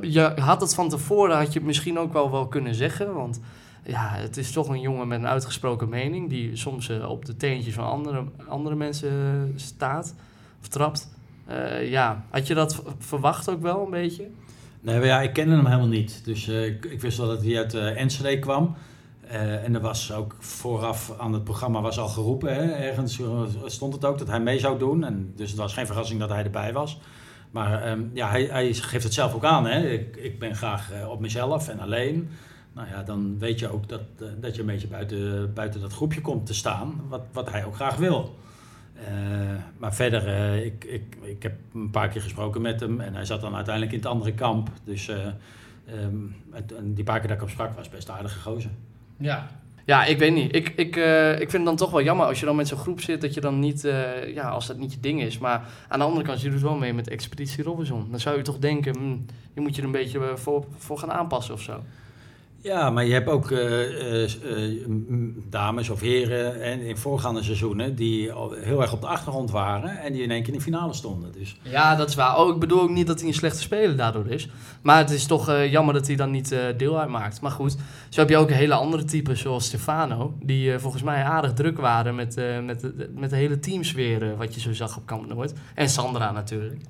Je 0.00 0.32
had 0.36 0.60
het 0.60 0.74
van 0.74 0.88
tevoren, 0.88 1.36
had 1.36 1.52
je 1.52 1.58
het 1.58 1.66
misschien 1.66 1.98
ook 1.98 2.12
wel, 2.12 2.30
wel 2.30 2.48
kunnen 2.48 2.74
zeggen. 2.74 3.14
Want 3.14 3.40
ja, 3.84 4.08
het 4.08 4.36
is 4.36 4.52
toch 4.52 4.68
een 4.68 4.80
jongen 4.80 5.08
met 5.08 5.18
een 5.18 5.26
uitgesproken 5.26 5.88
mening. 5.88 6.28
Die 6.28 6.56
soms 6.56 6.90
op 6.90 7.24
de 7.24 7.36
teentjes 7.36 7.74
van 7.74 7.84
andere, 7.84 8.24
andere 8.48 8.74
mensen 8.74 9.52
staat 9.56 10.14
trapt. 10.68 11.08
Eh, 11.46 11.90
ja, 11.90 12.24
had 12.30 12.46
je 12.46 12.54
dat 12.54 12.82
verwacht 12.98 13.48
ook 13.50 13.62
wel 13.62 13.84
een 13.84 13.90
beetje? 13.90 14.26
Nee, 14.80 15.04
ja, 15.04 15.20
ik 15.20 15.32
kende 15.32 15.54
hem 15.54 15.66
helemaal 15.66 15.86
niet. 15.86 16.24
Dus 16.24 16.48
eh, 16.48 16.66
ik, 16.66 17.00
wist 17.00 17.18
wel 17.18 17.26
dat 17.26 17.44
hij 17.44 17.56
uit 17.56 17.74
eh 17.74 18.00
Enschede 18.00 18.38
kwam. 18.38 18.76
En 19.28 19.74
er 19.74 19.80
was 19.80 20.12
ook 20.12 20.36
vooraf 20.38 21.14
aan 21.18 21.32
het 21.32 21.44
programma 21.44 21.80
was 21.80 21.98
al 21.98 22.08
geroepen, 22.08 22.54
hè, 22.54 22.72
ergens 22.72 23.20
stond 23.64 23.94
het 23.94 24.04
ook 24.04 24.18
dat 24.18 24.28
hij 24.28 24.40
mee 24.40 24.58
zou 24.58 24.78
doen. 24.78 25.04
En 25.04 25.32
dus 25.36 25.50
het 25.50 25.58
was 25.58 25.74
geen 25.74 25.86
verrassing 25.86 26.20
dat 26.20 26.28
hij 26.28 26.44
erbij 26.44 26.72
was. 26.72 27.00
Maar 27.50 27.82
ehm, 27.82 28.00
ja, 28.12 28.28
hij, 28.28 28.44
hij 28.44 28.72
geeft 28.72 29.04
het 29.04 29.14
zelf 29.14 29.34
ook 29.34 29.44
aan. 29.44 29.66
Hè. 29.66 29.88
Ik, 29.88 30.16
ik 30.16 30.38
ben 30.38 30.56
graag 30.56 30.90
op 31.08 31.20
mezelf 31.20 31.68
en 31.68 31.80
alleen. 31.80 32.28
Nou 32.74 32.88
ja, 32.88 33.02
dan 33.02 33.38
weet 33.38 33.58
je 33.58 33.72
ook 33.72 33.88
dat, 33.88 34.02
dat 34.40 34.54
je 34.54 34.60
een 34.60 34.66
beetje 34.66 34.88
buiten, 34.88 35.52
buiten 35.54 35.80
dat 35.80 35.92
groepje 35.92 36.20
komt 36.20 36.46
te 36.46 36.54
staan, 36.54 37.00
wat, 37.08 37.22
wat 37.32 37.50
hij 37.50 37.64
ook 37.64 37.74
graag 37.74 37.96
wil. 37.96 38.34
Eh, 39.08 39.54
maar 39.78 39.94
verder, 39.94 40.28
eh, 40.28 40.64
ik, 40.64 40.84
ik, 40.84 41.16
ik 41.22 41.42
heb 41.42 41.52
een 41.74 41.90
paar 41.90 42.08
keer 42.08 42.20
gesproken 42.20 42.60
met 42.60 42.80
hem 42.80 43.00
en 43.00 43.14
hij 43.14 43.24
zat 43.24 43.40
dan 43.40 43.54
uiteindelijk 43.54 43.94
in 43.94 44.00
het 44.00 44.08
andere 44.08 44.32
kamp. 44.32 44.70
Dus 44.84 45.08
eh, 45.08 45.26
ehm, 45.86 46.16
die 46.82 47.04
paar 47.04 47.18
keer 47.18 47.28
dat 47.28 47.36
ik 47.36 47.42
hem 47.42 47.52
sprak 47.52 47.76
was 47.76 47.88
best 47.88 48.10
aardige 48.10 48.40
gozer. 48.40 48.70
Ja. 49.16 49.46
Ja, 49.86 50.04
ik 50.04 50.18
weet 50.18 50.34
niet. 50.34 50.54
Ik, 50.54 50.68
ik, 50.68 50.96
ik 51.40 51.50
vind 51.50 51.52
het 51.52 51.64
dan 51.64 51.76
toch 51.76 51.90
wel 51.90 52.02
jammer 52.02 52.26
als 52.26 52.40
je 52.40 52.46
dan 52.46 52.56
met 52.56 52.68
zo'n 52.68 52.78
groep 52.78 53.00
zit, 53.00 53.20
dat 53.20 53.34
je 53.34 53.40
dan 53.40 53.58
niet, 53.58 53.82
ja, 54.34 54.48
als 54.48 54.66
dat 54.66 54.76
niet 54.76 54.92
je 54.92 55.00
ding 55.00 55.22
is. 55.22 55.38
Maar 55.38 55.68
aan 55.88 55.98
de 55.98 56.04
andere 56.04 56.24
kant, 56.24 56.40
je 56.40 56.50
doet 56.50 56.60
wel 56.60 56.76
mee 56.76 56.94
met 56.94 57.08
Expeditie 57.08 57.64
Robinson. 57.64 58.06
Dan 58.10 58.20
zou 58.20 58.36
je 58.36 58.42
toch 58.42 58.58
denken, 58.58 58.96
hmm, 58.96 59.24
je 59.54 59.60
moet 59.60 59.74
je 59.74 59.80
er 59.80 59.86
een 59.86 59.92
beetje 59.92 60.32
voor, 60.34 60.66
voor 60.76 60.98
gaan 60.98 61.12
aanpassen 61.12 61.54
of 61.54 61.60
zo. 61.60 61.82
Ja, 62.64 62.90
maar 62.90 63.04
je 63.04 63.12
hebt 63.12 63.28
ook 63.28 63.50
eh, 63.50 64.22
eh, 64.22 64.24
eh, 64.24 64.80
dames 65.48 65.88
of 65.88 66.00
heren 66.00 66.62
en 66.62 66.80
in 66.80 66.96
voorgaande 66.96 67.42
seizoenen 67.42 67.94
die 67.94 68.32
heel 68.60 68.80
erg 68.82 68.92
op 68.92 69.00
de 69.00 69.06
achtergrond 69.06 69.50
waren 69.50 69.98
en 70.00 70.12
die 70.12 70.22
in 70.22 70.30
één 70.30 70.42
keer 70.42 70.52
in 70.52 70.58
de 70.58 70.64
finale 70.64 70.92
stonden. 70.92 71.32
Dus 71.32 71.56
Ja, 71.62 71.96
dat 71.96 72.08
is 72.08 72.14
waar. 72.14 72.38
Oh, 72.38 72.54
ik 72.54 72.60
bedoel 72.60 72.80
ook 72.80 72.90
niet 72.90 73.06
dat 73.06 73.18
hij 73.18 73.28
een 73.28 73.34
slechte 73.34 73.62
speler 73.62 73.96
daardoor 73.96 74.26
is. 74.26 74.48
Maar 74.82 74.98
het 74.98 75.10
is 75.10 75.26
toch 75.26 75.56
jammer 75.68 75.94
dat 75.94 76.06
hij 76.06 76.16
dan 76.16 76.30
niet 76.30 76.56
deel 76.76 77.00
uitmaakt. 77.00 77.40
Maar 77.40 77.50
goed, 77.50 77.76
zo 78.08 78.20
heb 78.20 78.28
je 78.28 78.36
ook 78.36 78.50
hele 78.50 78.74
andere 78.74 79.04
types 79.04 79.40
zoals 79.40 79.64
Stefano. 79.64 80.34
Die 80.42 80.78
volgens 80.78 81.02
mij 81.02 81.22
aardig 81.22 81.52
druk 81.52 81.78
waren 81.78 82.14
met, 82.14 82.36
met, 82.64 82.80
de, 82.80 83.10
met 83.14 83.30
de 83.30 83.36
hele 83.36 83.58
teamsfeer 83.58 84.36
wat 84.36 84.54
je 84.54 84.60
zo 84.60 84.72
zag 84.72 84.96
op 84.96 85.06
Kamp 85.06 85.26
Noord. 85.26 85.52
En 85.74 85.88
Sandra 85.88 86.32
natuurlijk. 86.32 86.80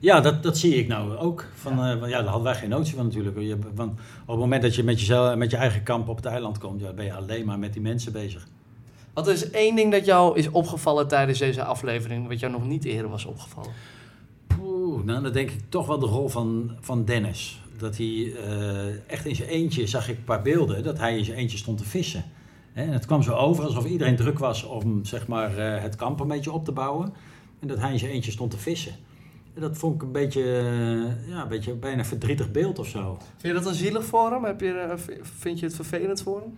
Ja, 0.00 0.20
dat, 0.20 0.42
dat 0.42 0.58
zie 0.58 0.74
ik 0.74 0.88
nou 0.88 1.16
ook. 1.16 1.44
Van, 1.54 1.76
ja. 1.76 2.06
ja, 2.06 2.08
daar 2.08 2.24
hadden 2.24 2.42
wij 2.42 2.54
geen 2.54 2.68
notie 2.68 2.94
van 2.94 3.04
natuurlijk. 3.04 3.38
Je, 3.38 3.58
want 3.74 3.92
op 4.20 4.26
het 4.26 4.38
moment 4.38 4.62
dat 4.62 4.74
je 4.74 4.82
met, 4.82 4.98
jezelf, 5.00 5.36
met 5.36 5.50
je 5.50 5.56
eigen 5.56 5.82
kamp 5.82 6.08
op 6.08 6.16
het 6.16 6.24
eiland 6.24 6.58
komt, 6.58 6.80
ja, 6.80 6.92
ben 6.92 7.04
je 7.04 7.14
alleen 7.14 7.46
maar 7.46 7.58
met 7.58 7.72
die 7.72 7.82
mensen 7.82 8.12
bezig. 8.12 8.48
Wat 9.12 9.28
is 9.28 9.50
één 9.50 9.76
ding 9.76 9.92
dat 9.92 10.04
jou 10.04 10.38
is 10.38 10.50
opgevallen 10.50 11.08
tijdens 11.08 11.38
deze 11.38 11.64
aflevering, 11.64 12.28
wat 12.28 12.40
jou 12.40 12.52
nog 12.52 12.66
niet 12.66 12.84
eerder 12.84 13.10
was 13.10 13.24
opgevallen? 13.24 13.70
Poeh, 14.46 15.04
nou, 15.04 15.22
dan 15.22 15.32
denk 15.32 15.50
ik 15.50 15.60
toch 15.68 15.86
wel 15.86 15.98
de 15.98 16.06
rol 16.06 16.28
van, 16.28 16.70
van 16.80 17.04
Dennis. 17.04 17.60
Dat 17.78 17.96
hij 17.96 18.32
eh, 18.46 19.10
echt 19.10 19.26
in 19.26 19.36
zijn 19.36 19.48
eentje, 19.48 19.86
zag 19.86 20.08
ik 20.08 20.16
een 20.16 20.24
paar 20.24 20.42
beelden, 20.42 20.82
dat 20.82 20.98
hij 20.98 21.18
in 21.18 21.24
zijn 21.24 21.36
eentje 21.36 21.58
stond 21.58 21.78
te 21.78 21.84
vissen. 21.84 22.24
En 22.72 22.88
het 22.88 23.06
kwam 23.06 23.22
zo 23.22 23.34
over 23.34 23.64
alsof 23.64 23.84
iedereen 23.84 24.16
druk 24.16 24.38
was 24.38 24.64
om 24.64 25.04
zeg 25.04 25.26
maar, 25.26 25.58
eh, 25.58 25.82
het 25.82 25.96
kamp 25.96 26.20
een 26.20 26.28
beetje 26.28 26.52
op 26.52 26.64
te 26.64 26.72
bouwen. 26.72 27.12
En 27.60 27.68
dat 27.68 27.78
hij 27.78 27.92
in 27.92 27.98
zijn 27.98 28.10
eentje 28.10 28.30
stond 28.30 28.50
te 28.50 28.58
vissen. 28.58 28.94
Dat 29.54 29.76
vond 29.76 29.94
ik 29.94 30.02
een 30.02 30.12
beetje, 30.12 30.42
eh, 30.42 31.28
ja, 31.28 31.42
een 31.42 31.48
beetje 31.48 31.74
bijna 31.74 32.04
verdrietig 32.04 32.50
beeld 32.50 32.78
of 32.78 32.86
zo. 32.86 33.18
Vind 33.36 33.54
je 33.54 33.60
dat 33.60 33.66
een 33.66 33.78
zielig 33.78 34.04
voor 34.04 34.30
hem? 34.30 34.44
Heb 34.44 34.60
je, 34.60 34.72
eh, 34.72 35.14
vind 35.22 35.58
je 35.58 35.66
het 35.66 35.74
vervelend 35.74 36.22
voor 36.22 36.40
hem? 36.40 36.54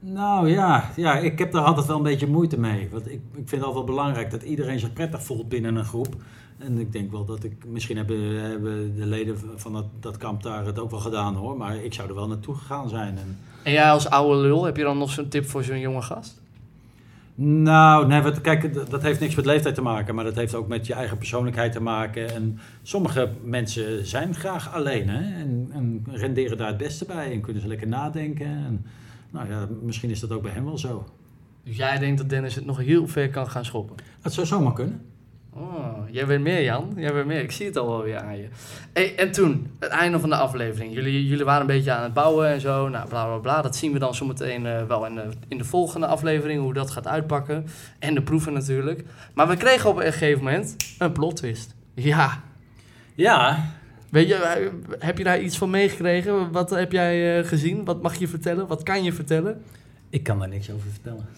Nou 0.00 0.48
ja, 0.48 0.90
ja, 0.96 1.18
ik 1.18 1.38
heb 1.38 1.52
daar 1.52 1.64
altijd 1.64 1.86
wel 1.86 1.96
een 1.96 2.02
beetje 2.02 2.26
moeite 2.26 2.58
mee. 2.60 2.88
Want 2.90 3.06
ik, 3.06 3.12
ik 3.12 3.20
vind 3.34 3.50
het 3.50 3.62
altijd 3.62 3.74
wel 3.74 3.94
belangrijk 3.94 4.30
dat 4.30 4.42
iedereen 4.42 4.78
zich 4.78 4.92
prettig 4.92 5.22
voelt 5.22 5.48
binnen 5.48 5.76
een 5.76 5.84
groep. 5.84 6.14
En 6.58 6.78
ik 6.78 6.92
denk 6.92 7.10
wel 7.10 7.24
dat 7.24 7.44
ik, 7.44 7.64
misschien 7.66 7.96
hebben, 7.96 8.40
hebben 8.40 8.96
de 8.96 9.06
leden 9.06 9.38
van 9.56 9.72
dat, 9.72 9.84
dat 10.00 10.16
kamp 10.16 10.42
daar 10.42 10.64
het 10.64 10.78
ook 10.78 10.90
wel 10.90 11.00
gedaan 11.00 11.34
hoor. 11.34 11.56
Maar 11.56 11.76
ik 11.76 11.94
zou 11.94 12.08
er 12.08 12.14
wel 12.14 12.28
naartoe 12.28 12.54
gegaan 12.54 12.88
zijn. 12.88 13.18
En, 13.18 13.38
En 13.62 13.72
jij 13.72 13.90
als 13.90 14.10
oude 14.10 14.40
lul, 14.40 14.64
heb 14.64 14.76
je 14.76 14.82
dan 14.82 14.98
nog 14.98 15.10
zo'n 15.10 15.28
tip 15.28 15.44
voor 15.44 15.64
zo'n 15.64 15.80
jonge 15.80 16.02
gast? 16.02 16.41
Nou, 17.34 18.06
nee, 18.06 18.20
wat, 18.20 18.40
kijk, 18.40 18.74
dat- 18.74 18.90
dat 18.90 19.02
heeft 19.02 19.20
niks 19.20 19.34
met 19.34 19.44
leeftijd 19.46 19.74
te 19.74 19.82
maken. 19.82 20.14
Maar 20.14 20.24
dat 20.24 20.34
heeft 20.34 20.54
ook 20.54 20.68
met 20.68 20.86
je 20.86 20.94
eigen 20.94 21.18
persoonlijkheid 21.18 21.72
te 21.72 21.80
maken. 21.82 22.34
En 22.34 22.58
sommige 22.82 23.30
mensen 23.44 24.06
zijn 24.06 24.34
graag 24.34 24.74
alleen 24.74 25.08
hè, 25.08 25.40
en, 25.40 25.68
en 25.72 26.04
renderen 26.10 26.58
daar 26.58 26.68
het 26.68 26.76
beste 26.76 27.04
bij. 27.04 27.32
En 27.32 27.40
kunnen 27.40 27.62
ze 27.62 27.68
lekker 27.68 27.88
nadenken. 27.88 28.46
En, 28.46 28.84
nou 29.30 29.48
ja, 29.50 29.68
misschien 29.82 30.10
is 30.10 30.20
dat 30.20 30.30
ook 30.32 30.42
bij 30.42 30.52
hem 30.52 30.64
wel 30.64 30.78
zo. 30.78 31.04
Dus 31.64 31.76
jij 31.76 31.98
denkt 31.98 32.18
dat 32.18 32.28
Dennis 32.28 32.54
het 32.54 32.64
nog 32.66 32.78
heel 32.78 33.06
ver 33.08 33.30
kan 33.30 33.50
gaan 33.50 33.64
schoppen? 33.64 33.96
Het 34.20 34.32
zou 34.32 34.46
zomaar 34.46 34.72
kunnen. 34.72 35.00
Oh, 35.54 35.98
jij 36.10 36.26
weet 36.26 36.40
meer, 36.40 36.62
Jan. 36.62 36.92
Jij 36.96 37.12
weet 37.14 37.24
meer. 37.24 37.40
Ik 37.40 37.52
zie 37.52 37.66
het 37.66 37.76
al 37.76 37.88
wel 37.88 38.02
weer 38.02 38.18
aan 38.18 38.36
je. 38.36 38.48
Hey, 38.92 39.16
en 39.16 39.32
toen, 39.32 39.70
het 39.78 39.90
einde 39.90 40.20
van 40.20 40.28
de 40.28 40.36
aflevering. 40.36 40.94
Jullie, 40.94 41.26
jullie 41.26 41.44
waren 41.44 41.60
een 41.60 41.66
beetje 41.66 41.92
aan 41.92 42.02
het 42.02 42.14
bouwen 42.14 42.48
en 42.48 42.60
zo. 42.60 42.88
Nou, 42.88 43.08
bla 43.08 43.24
bla 43.24 43.36
bla. 43.36 43.62
Dat 43.62 43.76
zien 43.76 43.92
we 43.92 43.98
dan 43.98 44.14
zometeen 44.14 44.66
eh 44.66 44.86
wel 44.86 45.06
in 45.06 45.14
de, 45.14 45.28
in 45.48 45.58
de 45.58 45.64
volgende 45.64 46.06
aflevering, 46.06 46.60
hoe 46.60 46.74
dat 46.74 46.90
gaat 46.90 47.06
uitpakken. 47.06 47.66
En 47.98 48.14
de 48.14 48.22
proeven 48.22 48.52
natuurlijk. 48.52 49.04
Maar 49.34 49.48
we 49.48 49.56
kregen 49.56 49.90
op 49.90 49.96
een 49.96 50.12
gegeven 50.12 50.44
moment 50.44 50.76
een 50.98 51.12
plot 51.12 51.36
twist. 51.36 51.74
Ja. 51.94 52.42
Ja, 53.14 53.70
Weet 54.12 54.28
je, 54.28 54.34
eh, 54.34 54.70
heb 54.98 55.18
je 55.18 55.24
daar 55.24 55.40
iets 55.40 55.58
van 55.58 55.70
meegekregen? 55.70 56.52
Wat 56.52 56.70
heb 56.70 56.92
jij 56.92 57.38
eh, 57.38 57.48
gezien? 57.48 57.84
Wat 57.84 58.02
mag 58.02 58.14
je 58.14 58.28
vertellen? 58.28 58.66
Wat 58.66 58.82
kan 58.82 59.04
je 59.04 59.12
vertellen? 59.12 59.62
Ik 60.10 60.22
kan 60.22 60.38
daar 60.38 60.48
niks 60.48 60.70
over 60.70 60.90
vertellen. 60.90 61.28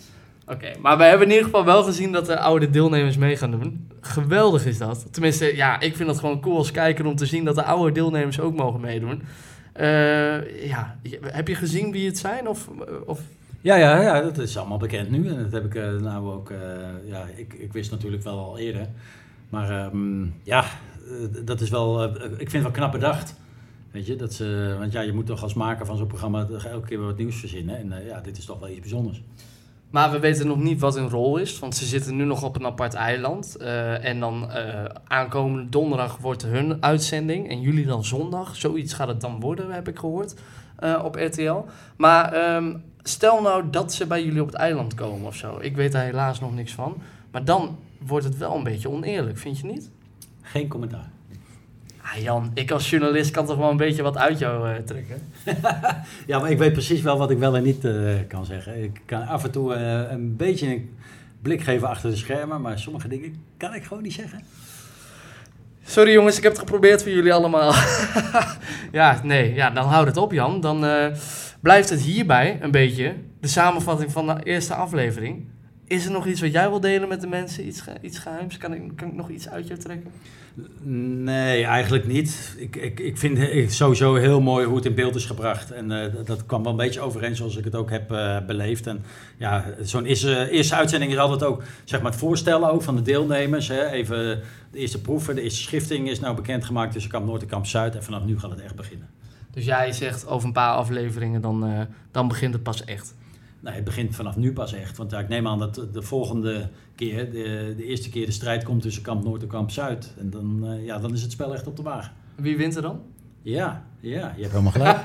Oké, 0.46 0.72
maar 0.80 0.96
we 0.96 1.04
hebben 1.04 1.26
in 1.26 1.33
ieder 1.33 1.44
geval 1.46 1.64
wel 1.64 1.83
gezien 1.85 2.12
dat 2.12 2.26
de 2.26 2.38
oude 2.38 2.70
deelnemers 2.70 3.16
mee 3.16 3.37
gaan 3.37 3.50
doen. 3.50 3.90
Geweldig 4.00 4.66
is 4.66 4.78
dat. 4.78 5.07
Tenminste, 5.11 5.57
ja, 5.57 5.80
ik 5.80 5.96
vind 5.96 6.09
dat 6.09 6.18
gewoon 6.18 6.40
cool 6.40 6.57
als 6.57 6.70
kijker 6.70 7.07
om 7.07 7.16
te 7.16 7.26
zien 7.26 7.44
dat 7.44 7.54
de 7.54 7.64
oude 7.64 7.92
deelnemers 7.92 8.40
ook 8.40 8.54
mogen 8.54 8.80
meedoen. 8.80 9.22
Eh, 9.72 10.66
ja, 10.68 10.98
heb 11.22 11.48
je 11.48 11.54
gezien 11.54 11.92
wie 11.92 12.07
het 12.07 12.18
zijn? 12.18 12.48
Of, 12.48 12.68
of... 13.07 13.20
Ja, 13.61 13.76
ja, 13.76 14.00
ja, 14.00 14.20
dat 14.20 14.38
is 14.38 14.57
allemaal 14.57 14.78
bekend 14.78 15.11
nu. 15.11 15.28
En 15.28 15.42
dat 15.42 15.52
heb 15.52 15.64
ik 15.64 15.74
eh, 15.74 15.92
nou 15.92 16.33
ook... 16.33 16.50
eh, 16.50 16.59
ja, 17.04 17.24
ik, 17.37 17.52
ik 17.52 17.72
wist 17.72 17.90
natuurlijk 17.90 18.22
wel 18.22 18.38
al 18.38 18.59
eerder. 18.59 18.88
Maar 19.48 19.70
ehm, 19.70 20.26
ja, 20.42 20.64
dat 21.44 21.61
is 21.61 21.70
wel... 21.70 22.04
ik 22.14 22.37
vind 22.37 22.52
het 22.52 22.62
wel 22.62 22.70
knap 22.70 22.92
bedacht. 22.92 23.35
Weet 23.90 24.07
je, 24.07 24.16
dat 24.16 24.33
ze... 24.33 24.76
Want 24.78 24.92
ja, 24.92 25.00
je 25.00 25.12
moet 25.12 25.26
toch 25.26 25.42
als 25.42 25.54
maker 25.54 25.87
van 25.87 25.96
zo'n 25.96 26.07
programma 26.07 26.46
elke 26.48 26.87
keer 26.87 26.98
weer 26.98 27.07
wat 27.07 27.18
nieuws 27.18 27.37
verzinnen. 27.37 27.76
En 27.76 28.04
ja, 28.07 28.20
dit 28.20 28.38
is 28.38 28.44
toch 28.44 28.59
wel 28.59 28.68
iets 28.68 28.80
bijzonders. 28.80 29.22
Maar 29.94 30.11
we 30.11 30.18
weten 30.18 30.46
nog 30.46 30.59
niet 30.59 30.80
wat 30.80 30.94
hun 30.94 31.09
rol 31.09 31.37
is, 31.37 31.59
want 31.59 31.76
ze 31.76 31.85
zitten 31.85 32.16
nu 32.16 32.24
nog 32.24 32.42
op 32.42 32.57
een 32.57 32.66
apart 32.66 32.94
eiland. 32.94 33.57
Eh, 33.57 34.04
en 34.04 34.20
dan 34.20 34.50
eh, 34.50 34.85
aankomende 35.07 35.68
donderdag 35.68 36.16
wordt 36.16 36.42
hun 36.42 36.83
uitzending. 36.83 37.48
En 37.48 37.61
jullie 37.61 37.87
dan 37.87 38.04
zondag. 38.04 38.57
Zoiets 38.57 38.92
gaat 38.92 39.09
het 39.09 39.20
dan 39.20 39.40
worden, 39.40 39.70
heb 39.70 39.88
ik 39.88 39.98
gehoord, 39.98 40.35
eh, 40.76 41.02
op 41.04 41.14
RTL. 41.14 41.64
Maar 41.96 42.33
ehm, 42.33 42.76
stel 43.02 43.42
nou 43.42 43.70
dat 43.70 43.92
ze 43.92 44.07
bij 44.07 44.24
jullie 44.24 44.40
op 44.40 44.46
het 44.46 44.57
eiland 44.57 44.94
komen 44.94 45.26
of 45.26 45.37
zo. 45.37 45.59
Ik 45.61 45.76
weet 45.76 45.92
daar 45.92 46.04
helaas 46.04 46.40
nog 46.40 46.54
niks 46.54 46.72
van. 46.72 46.96
Maar 47.30 47.44
dan 47.44 47.78
wordt 47.98 48.24
het 48.24 48.37
wel 48.37 48.57
een 48.57 48.64
beetje 48.64 48.90
oneerlijk, 48.90 49.38
vind 49.38 49.59
je 49.59 49.66
niet? 49.66 49.90
Geen 50.42 50.68
commentaar. 50.68 51.13
Ah 52.12 52.22
Jan, 52.22 52.50
ik 52.54 52.70
als 52.70 52.90
journalist 52.90 53.30
kan 53.30 53.46
toch 53.46 53.56
wel 53.56 53.70
een 53.70 53.76
beetje 53.76 54.02
wat 54.02 54.16
uit 54.16 54.38
jou 54.38 54.68
eh, 54.70 54.76
trekken? 54.84 55.16
Ja, 56.26 56.38
maar 56.38 56.50
ik 56.50 56.58
weet 56.58 56.72
precies 56.72 57.00
wel 57.02 57.18
wat 57.18 57.30
ik 57.30 57.38
wel 57.38 57.56
en 57.56 57.62
niet 57.62 57.84
eh, 57.84 57.92
kan 58.28 58.44
zeggen. 58.44 58.82
Ik 58.82 59.00
kan 59.06 59.26
af 59.26 59.44
en 59.44 59.50
toe 59.50 59.74
eh, 59.74 60.10
een 60.10 60.36
beetje 60.36 60.66
een 60.66 60.96
blik 61.42 61.60
geven 61.62 61.88
achter 61.88 62.10
de 62.10 62.16
schermen. 62.16 62.60
Maar 62.60 62.78
sommige 62.78 63.08
dingen 63.08 63.34
kan 63.56 63.74
ik 63.74 63.84
gewoon 63.84 64.02
niet 64.02 64.12
zeggen. 64.12 64.40
Sorry 65.86 66.12
jongens, 66.12 66.36
ik 66.36 66.42
heb 66.42 66.52
het 66.52 66.60
geprobeerd 66.60 67.02
voor 67.02 67.12
jullie 67.12 67.32
allemaal. 67.32 67.72
ja, 68.92 69.20
nee, 69.22 69.54
ja, 69.54 69.70
dan 69.70 69.84
houd 69.86 70.06
het 70.06 70.16
op 70.16 70.32
Jan. 70.32 70.60
Dan 70.60 70.84
blijft 71.60 71.90
het 71.90 72.00
hierbij 72.00 72.58
een 72.60 72.70
beetje 72.70 73.14
de 73.40 73.48
samenvatting 73.48 74.12
van 74.12 74.26
de 74.26 74.36
eerste 74.42 74.74
aflevering. 74.74 75.44
Is 75.86 76.04
er 76.04 76.10
nog 76.12 76.26
iets 76.26 76.40
wat 76.40 76.52
jij 76.52 76.68
wil 76.68 76.80
delen 76.80 77.08
met 77.08 77.20
de 77.20 77.26
mensen? 77.26 77.66
Iets, 77.66 77.80
ge- 77.80 77.98
iets 78.00 78.18
geheims? 78.18 78.56
Kan 78.58 78.74
ik, 78.74 78.82
kan 78.96 79.08
ik 79.08 79.14
nog 79.14 79.28
iets 79.30 79.48
uit 79.48 79.68
je 79.68 79.76
trekken? 79.76 80.10
Nee, 80.82 81.64
eigenlijk 81.64 82.06
niet. 82.06 82.54
Ik, 82.58 82.76
ik, 82.76 83.00
ik 83.00 83.18
vind 83.18 83.38
het 83.38 83.72
sowieso 83.72 84.14
heel 84.14 84.40
mooi 84.40 84.66
hoe 84.66 84.76
het 84.76 84.84
in 84.84 84.94
beeld 84.94 85.14
is 85.14 85.24
gebracht. 85.24 85.70
En 85.70 85.90
eh, 86.02 86.12
dat- 86.24 86.46
kwam 86.46 86.62
wel 86.62 86.70
een 86.72 86.78
beetje 86.78 87.00
overeen 87.00 87.36
zoals 87.36 87.56
ik 87.56 87.64
het 87.64 87.74
ook 87.74 87.90
heb 87.90 88.10
eh, 88.12 88.36
beleefd. 88.46 88.86
En 88.86 89.02
ja, 89.38 89.64
zo'n 89.82 90.04
eerste, 90.04 90.50
eerste 90.50 90.74
uitzending 90.74 91.12
is 91.12 91.18
altijd 91.18 91.42
ook 91.44 91.62
zeg 91.84 92.02
maar, 92.02 92.10
het 92.10 92.20
voorstellen 92.20 92.70
ook 92.70 92.82
van 92.82 92.96
de 92.96 93.02
deelnemers. 93.02 93.68
Hè. 93.68 93.86
Even 93.90 94.40
de 94.70 94.78
eerste 94.78 95.00
proeven, 95.00 95.34
de 95.34 95.42
eerste 95.42 95.62
schifting 95.62 96.10
is 96.10 96.20
nou 96.20 96.36
bekendgemaakt 96.36 96.92
tussen 96.92 97.10
Kamp 97.10 97.26
Noord 97.26 97.42
en 97.42 97.48
Kamp 97.48 97.66
Zuid. 97.66 97.94
En 97.96 98.02
vanaf 98.04 98.24
nu 98.24 98.38
gaat 98.38 98.50
het 98.50 98.60
echt 98.60 98.74
beginnen. 98.76 99.08
Dus 99.50 99.64
jij 99.64 99.92
zegt 99.92 100.26
over 100.26 100.46
een 100.46 100.52
paar 100.52 100.74
afleveringen, 100.74 101.40
dan, 101.40 101.64
eh, 101.66 101.80
dan 102.10 102.28
begint 102.28 102.54
het 102.54 102.62
pas 102.62 102.84
echt. 102.84 103.14
Nee, 103.64 103.74
het 103.74 103.85
begint 103.85 104.14
vanaf 104.14 104.37
nu 104.37 104.53
pas 104.53 104.72
echt. 104.72 104.96
Want 104.96 105.11
ja, 105.11 105.18
ik 105.18 105.29
neem 105.29 105.46
aan 105.46 105.59
dat 105.59 105.74
de 105.92 106.03
volgende 106.03 106.68
keer, 106.94 107.31
de, 107.31 107.74
de 107.77 107.85
eerste 107.85 108.11
keer 108.11 108.27
de 108.27 108.33
strijd 108.33 108.64
komt 108.64 108.83
tussen 108.83 109.03
Kamp 109.03 109.24
Noord 109.24 109.42
en 109.42 109.48
Kamp 109.48 109.70
Zuid. 109.70 110.12
En 110.18 110.31
dan, 110.31 110.61
eh, 110.66 110.85
ja, 110.85 110.98
dan 110.98 111.12
is 111.12 111.22
het 111.22 111.33
spel 111.33 111.55
echt 111.55 111.66
op 111.66 111.77
de 111.77 111.83
wagen. 111.83 112.12
Wie 112.35 112.57
wint 112.57 112.77
er 112.77 112.83
dan? 112.83 113.00
Ja, 113.42 113.85
ja, 114.00 114.33
je 114.37 114.42
hebt 114.42 114.53
helemaal 114.53 114.72
gelijk. 114.72 114.96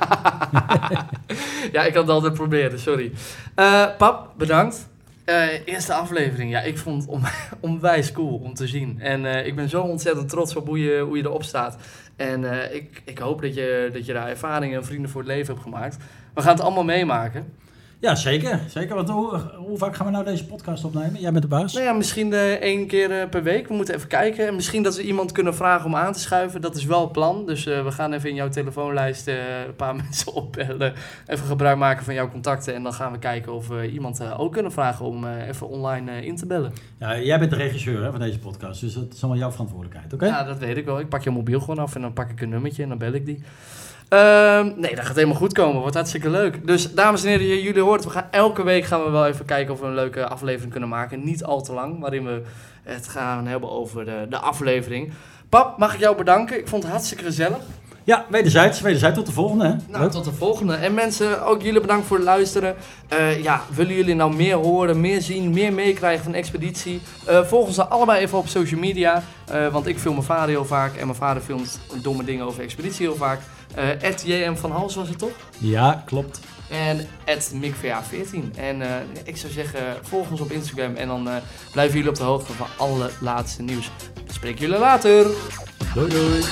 ja, 1.76 1.84
ik 1.84 1.94
had 1.94 2.04
het 2.04 2.10
altijd 2.10 2.34
proberen, 2.34 2.80
sorry. 2.80 3.12
Eh, 3.56 3.86
pap, 3.98 4.34
bedankt. 4.38 4.90
Eh, 5.26 5.68
eerste 5.68 5.94
aflevering, 5.94 6.52
ja, 6.52 6.62
ik 6.62 6.78
vond 6.78 7.02
het 7.02 7.12
on 7.12 7.24
onwijs 7.72 8.12
cool 8.12 8.38
om 8.44 8.54
te 8.54 8.68
zien. 8.68 9.00
En 9.00 9.46
ik 9.46 9.56
ben 9.56 9.70
zo 9.70 9.82
ontzettend 9.82 10.30
trots 10.30 10.56
op 10.56 10.68
hoe 10.68 10.80
je, 10.80 11.00
hoe 11.00 11.18
je 11.18 11.24
erop 11.24 11.44
staat. 11.44 11.78
En 12.16 12.74
ik, 12.74 13.02
ik 13.06 13.18
hoop 13.18 13.42
dat 13.42 13.56
je, 13.56 13.90
dat 13.94 14.06
je 14.06 14.14
daar 14.14 14.28
ervaringen 14.28 14.78
en 14.78 14.86
vrienden 14.86 15.10
voor 15.10 15.22
het 15.22 15.30
leven 15.30 15.54
hebt 15.54 15.66
gemaakt. 15.66 15.98
We 16.34 16.42
gaan 16.42 16.54
het 16.54 16.64
allemaal 16.64 16.84
meemaken. 16.84 17.54
Ja, 18.02 18.16
zeker. 18.16 18.60
zeker. 18.68 18.96
Want 18.96 19.10
hoe, 19.10 19.38
hoe 19.56 19.78
vaak 19.78 19.96
gaan 19.96 20.06
we 20.06 20.12
nou 20.12 20.26
deze 20.26 20.46
podcast 20.46 20.84
opnemen? 20.84 21.22
Jij 21.22 21.32
bent 21.32 21.44
de 21.44 21.50
baas. 21.50 21.74
Nou 21.74 21.86
ja, 21.86 21.94
misschien 21.94 22.34
eh, 22.34 22.52
één 22.52 22.88
keer 22.88 23.12
eh, 23.12 23.30
per 23.30 23.44
week. 23.44 23.68
We 23.68 23.74
moeten 23.74 23.96
even 23.96 24.08
kijken. 24.08 24.48
En 24.48 24.56
misschien 24.56 24.84
dat 24.84 24.96
we 24.96 25.04
iemand 25.04 25.32
kunnen 25.32 25.56
vragen 25.56 25.86
om 25.86 25.96
aan 25.96 26.14
te 26.14 26.20
schuiven. 26.20 26.62
Dat 26.62 26.76
is 26.76 26.86
wel 26.86 27.02
het 27.02 27.12
plan. 27.12 27.46
Dus 27.46 27.66
eh, 27.66 27.84
we 27.84 27.92
gaan 27.92 28.14
even 28.14 28.30
in 28.30 28.36
jouw 28.36 28.50
telefoonlijst 28.50 29.28
een 29.28 29.76
paar 29.76 29.96
mensen 30.04 30.34
opbellen. 30.34 30.94
Even 31.28 31.46
gebruik 31.46 31.78
maken 31.78 32.06
van 32.06 32.14
jouw 32.14 32.30
contacten. 32.30 32.74
En 32.74 32.84
dan 32.84 32.94
gaan 32.94 33.12
we 33.12 33.20
kijken 33.20 33.54
of 33.54 33.68
we 33.68 33.92
iemand 33.92 34.34
ook 34.38 34.54
kunnen 34.54 34.72
vragen 34.72 35.06
om 35.06 35.28
even 35.28 35.68
online 35.68 36.26
in 36.26 36.36
te 36.36 36.46
bellen. 36.46 36.74
Ja, 36.98 37.20
jij 37.20 37.40
bent 37.40 37.52
de 37.52 37.58
regisseur 37.58 38.04
hè, 38.04 38.12
van 38.12 38.20
deze 38.20 38.40
podcast, 38.40 38.82
dus 38.82 38.94
dat 38.94 39.14
is 39.14 39.22
allemaal 39.22 39.42
jouw 39.42 39.52
verantwoordelijkheid, 39.52 40.14
oké? 40.14 40.26
Ja, 40.26 40.44
dat 40.44 40.58
weet 40.58 40.78
ik 40.78 40.86
wel. 40.86 41.00
Ik 41.00 41.10
pak 41.10 41.24
je 41.24 41.30
mobiel 41.30 41.60
gewoon 41.60 41.80
af 41.80 41.96
en 41.96 42.02
dan 42.02 42.14
pak 42.14 42.30
ik 42.30 42.42
een 42.42 42.50
nummertje 42.50 42.84
en 42.84 42.90
dan 42.90 42.98
bel 42.98 43.14
ik 43.14 43.26
die. 43.26 43.44
Ehm, 44.10 44.72
nee, 44.76 44.96
dat 44.96 45.06
gaat 45.06 45.16
helemaal 45.16 45.38
goed 45.38 45.54
komen. 45.54 45.80
Wordt 45.82 45.96
hartstikke 45.96 46.30
leuk. 46.30 46.68
Dus 46.68 46.94
dames 46.94 47.24
en 47.24 47.30
heren, 47.30 47.62
jullie 47.62 47.82
hoort, 47.82 48.04
we 48.04 48.10
gaan 48.10 48.28
elke 48.32 48.64
week 48.64 48.86
gaan 48.86 49.04
we 49.04 49.10
wel 49.10 49.28
even 49.28 49.46
kijken 49.46 49.74
of 49.74 49.80
we 49.80 49.86
een 49.86 49.94
leuke 49.96 50.28
aflevering 50.28 50.72
kunnen 50.72 50.90
maken. 50.90 51.24
Niet 51.24 51.44
al 51.44 51.62
te 51.62 51.74
lang, 51.74 52.00
waarin 52.00 52.26
we 52.26 52.42
het 52.84 53.08
gaan 53.08 53.48
hebben 53.48 53.70
over 53.72 54.06
de, 54.06 54.26
de 54.30 54.38
aflevering. 54.38 55.12
Pap, 55.50 55.78
mag 55.78 55.94
ik 55.94 56.00
jou 56.00 56.18
bedanken? 56.18 56.60
Ik 56.60 56.68
vond 56.68 56.84
het 56.84 56.92
hartstikke 56.92 57.24
gezellig. 57.24 57.58
Ja, 58.04 58.26
wederzijds. 58.30 58.82
Wederzijds 58.82 59.18
tot 59.18 59.26
de 59.26 59.32
volgende, 59.32 59.64
hè? 59.66 59.74
Nou, 59.88 60.04
Leuk. 60.04 60.12
tot 60.12 60.24
de 60.24 60.32
volgende. 60.32 60.74
En 60.76 60.94
mensen, 60.94 61.46
ook 61.46 61.62
jullie 61.62 61.82
bedankt 61.82 62.08
voor 62.08 62.18
het 62.18 62.26
luisteren. 62.26 62.76
Eh, 63.08 63.44
ja, 63.44 63.62
willen 63.76 63.96
jullie 63.96 64.16
nou 64.16 64.36
meer 64.36 64.56
horen, 64.56 65.02
meer 65.02 65.22
zien, 65.22 65.50
meer 65.54 65.74
meekrijgen 65.74 66.24
van 66.24 66.34
expeditie? 66.34 67.02
Eh, 67.26 67.44
volg 67.44 67.68
ons 67.68 67.76
dan 67.76 67.90
allebei 67.90 68.22
even 68.22 68.38
op 68.38 68.48
social 68.48 68.80
media. 68.80 69.24
eh, 69.52 69.68
want 69.68 69.88
ik 69.88 70.00
film 70.00 70.14
mijn 70.14 70.26
vader 70.26 70.50
heel 70.50 70.66
vaak 70.66 70.96
en 70.96 71.06
mijn 71.06 71.18
vader 71.18 71.42
filmt 71.42 71.80
domme 72.02 72.24
dingen 72.24 72.46
over 72.46 72.64
expeditie 72.64 73.06
heel 73.08 73.16
vaak. 73.16 73.40
Eh 73.76 74.18
JM 74.26 74.56
van 74.56 74.72
Hals 74.72 74.96
was 74.96 75.10
het 75.10 75.18
toch? 75.18 75.32
Ja, 75.58 76.04
klopt. 76.06 76.40
En 76.70 77.08
MikVA14. 77.54 78.58
En 78.58 78.82
eh, 78.82 78.96
ik 79.24 79.38
zou 79.38 79.54
zeggen, 79.54 79.80
volg 80.02 80.30
ons 80.32 80.42
op 80.42 80.52
Instagram 80.52 80.96
en 80.96 81.08
dan 81.08 81.30
eh, 81.30 81.36
blijven 81.72 81.96
jullie 81.96 82.10
op 82.10 82.18
de 82.18 82.24
hoogte 82.24 82.54
van 82.54 82.68
alle 82.78 83.10
laatste 83.20 83.62
nieuws. 83.62 83.92
Spreek 84.28 84.60
jullie 84.60 84.78
later! 84.78 85.28
Doei 85.94 86.10
doei. 86.10 86.44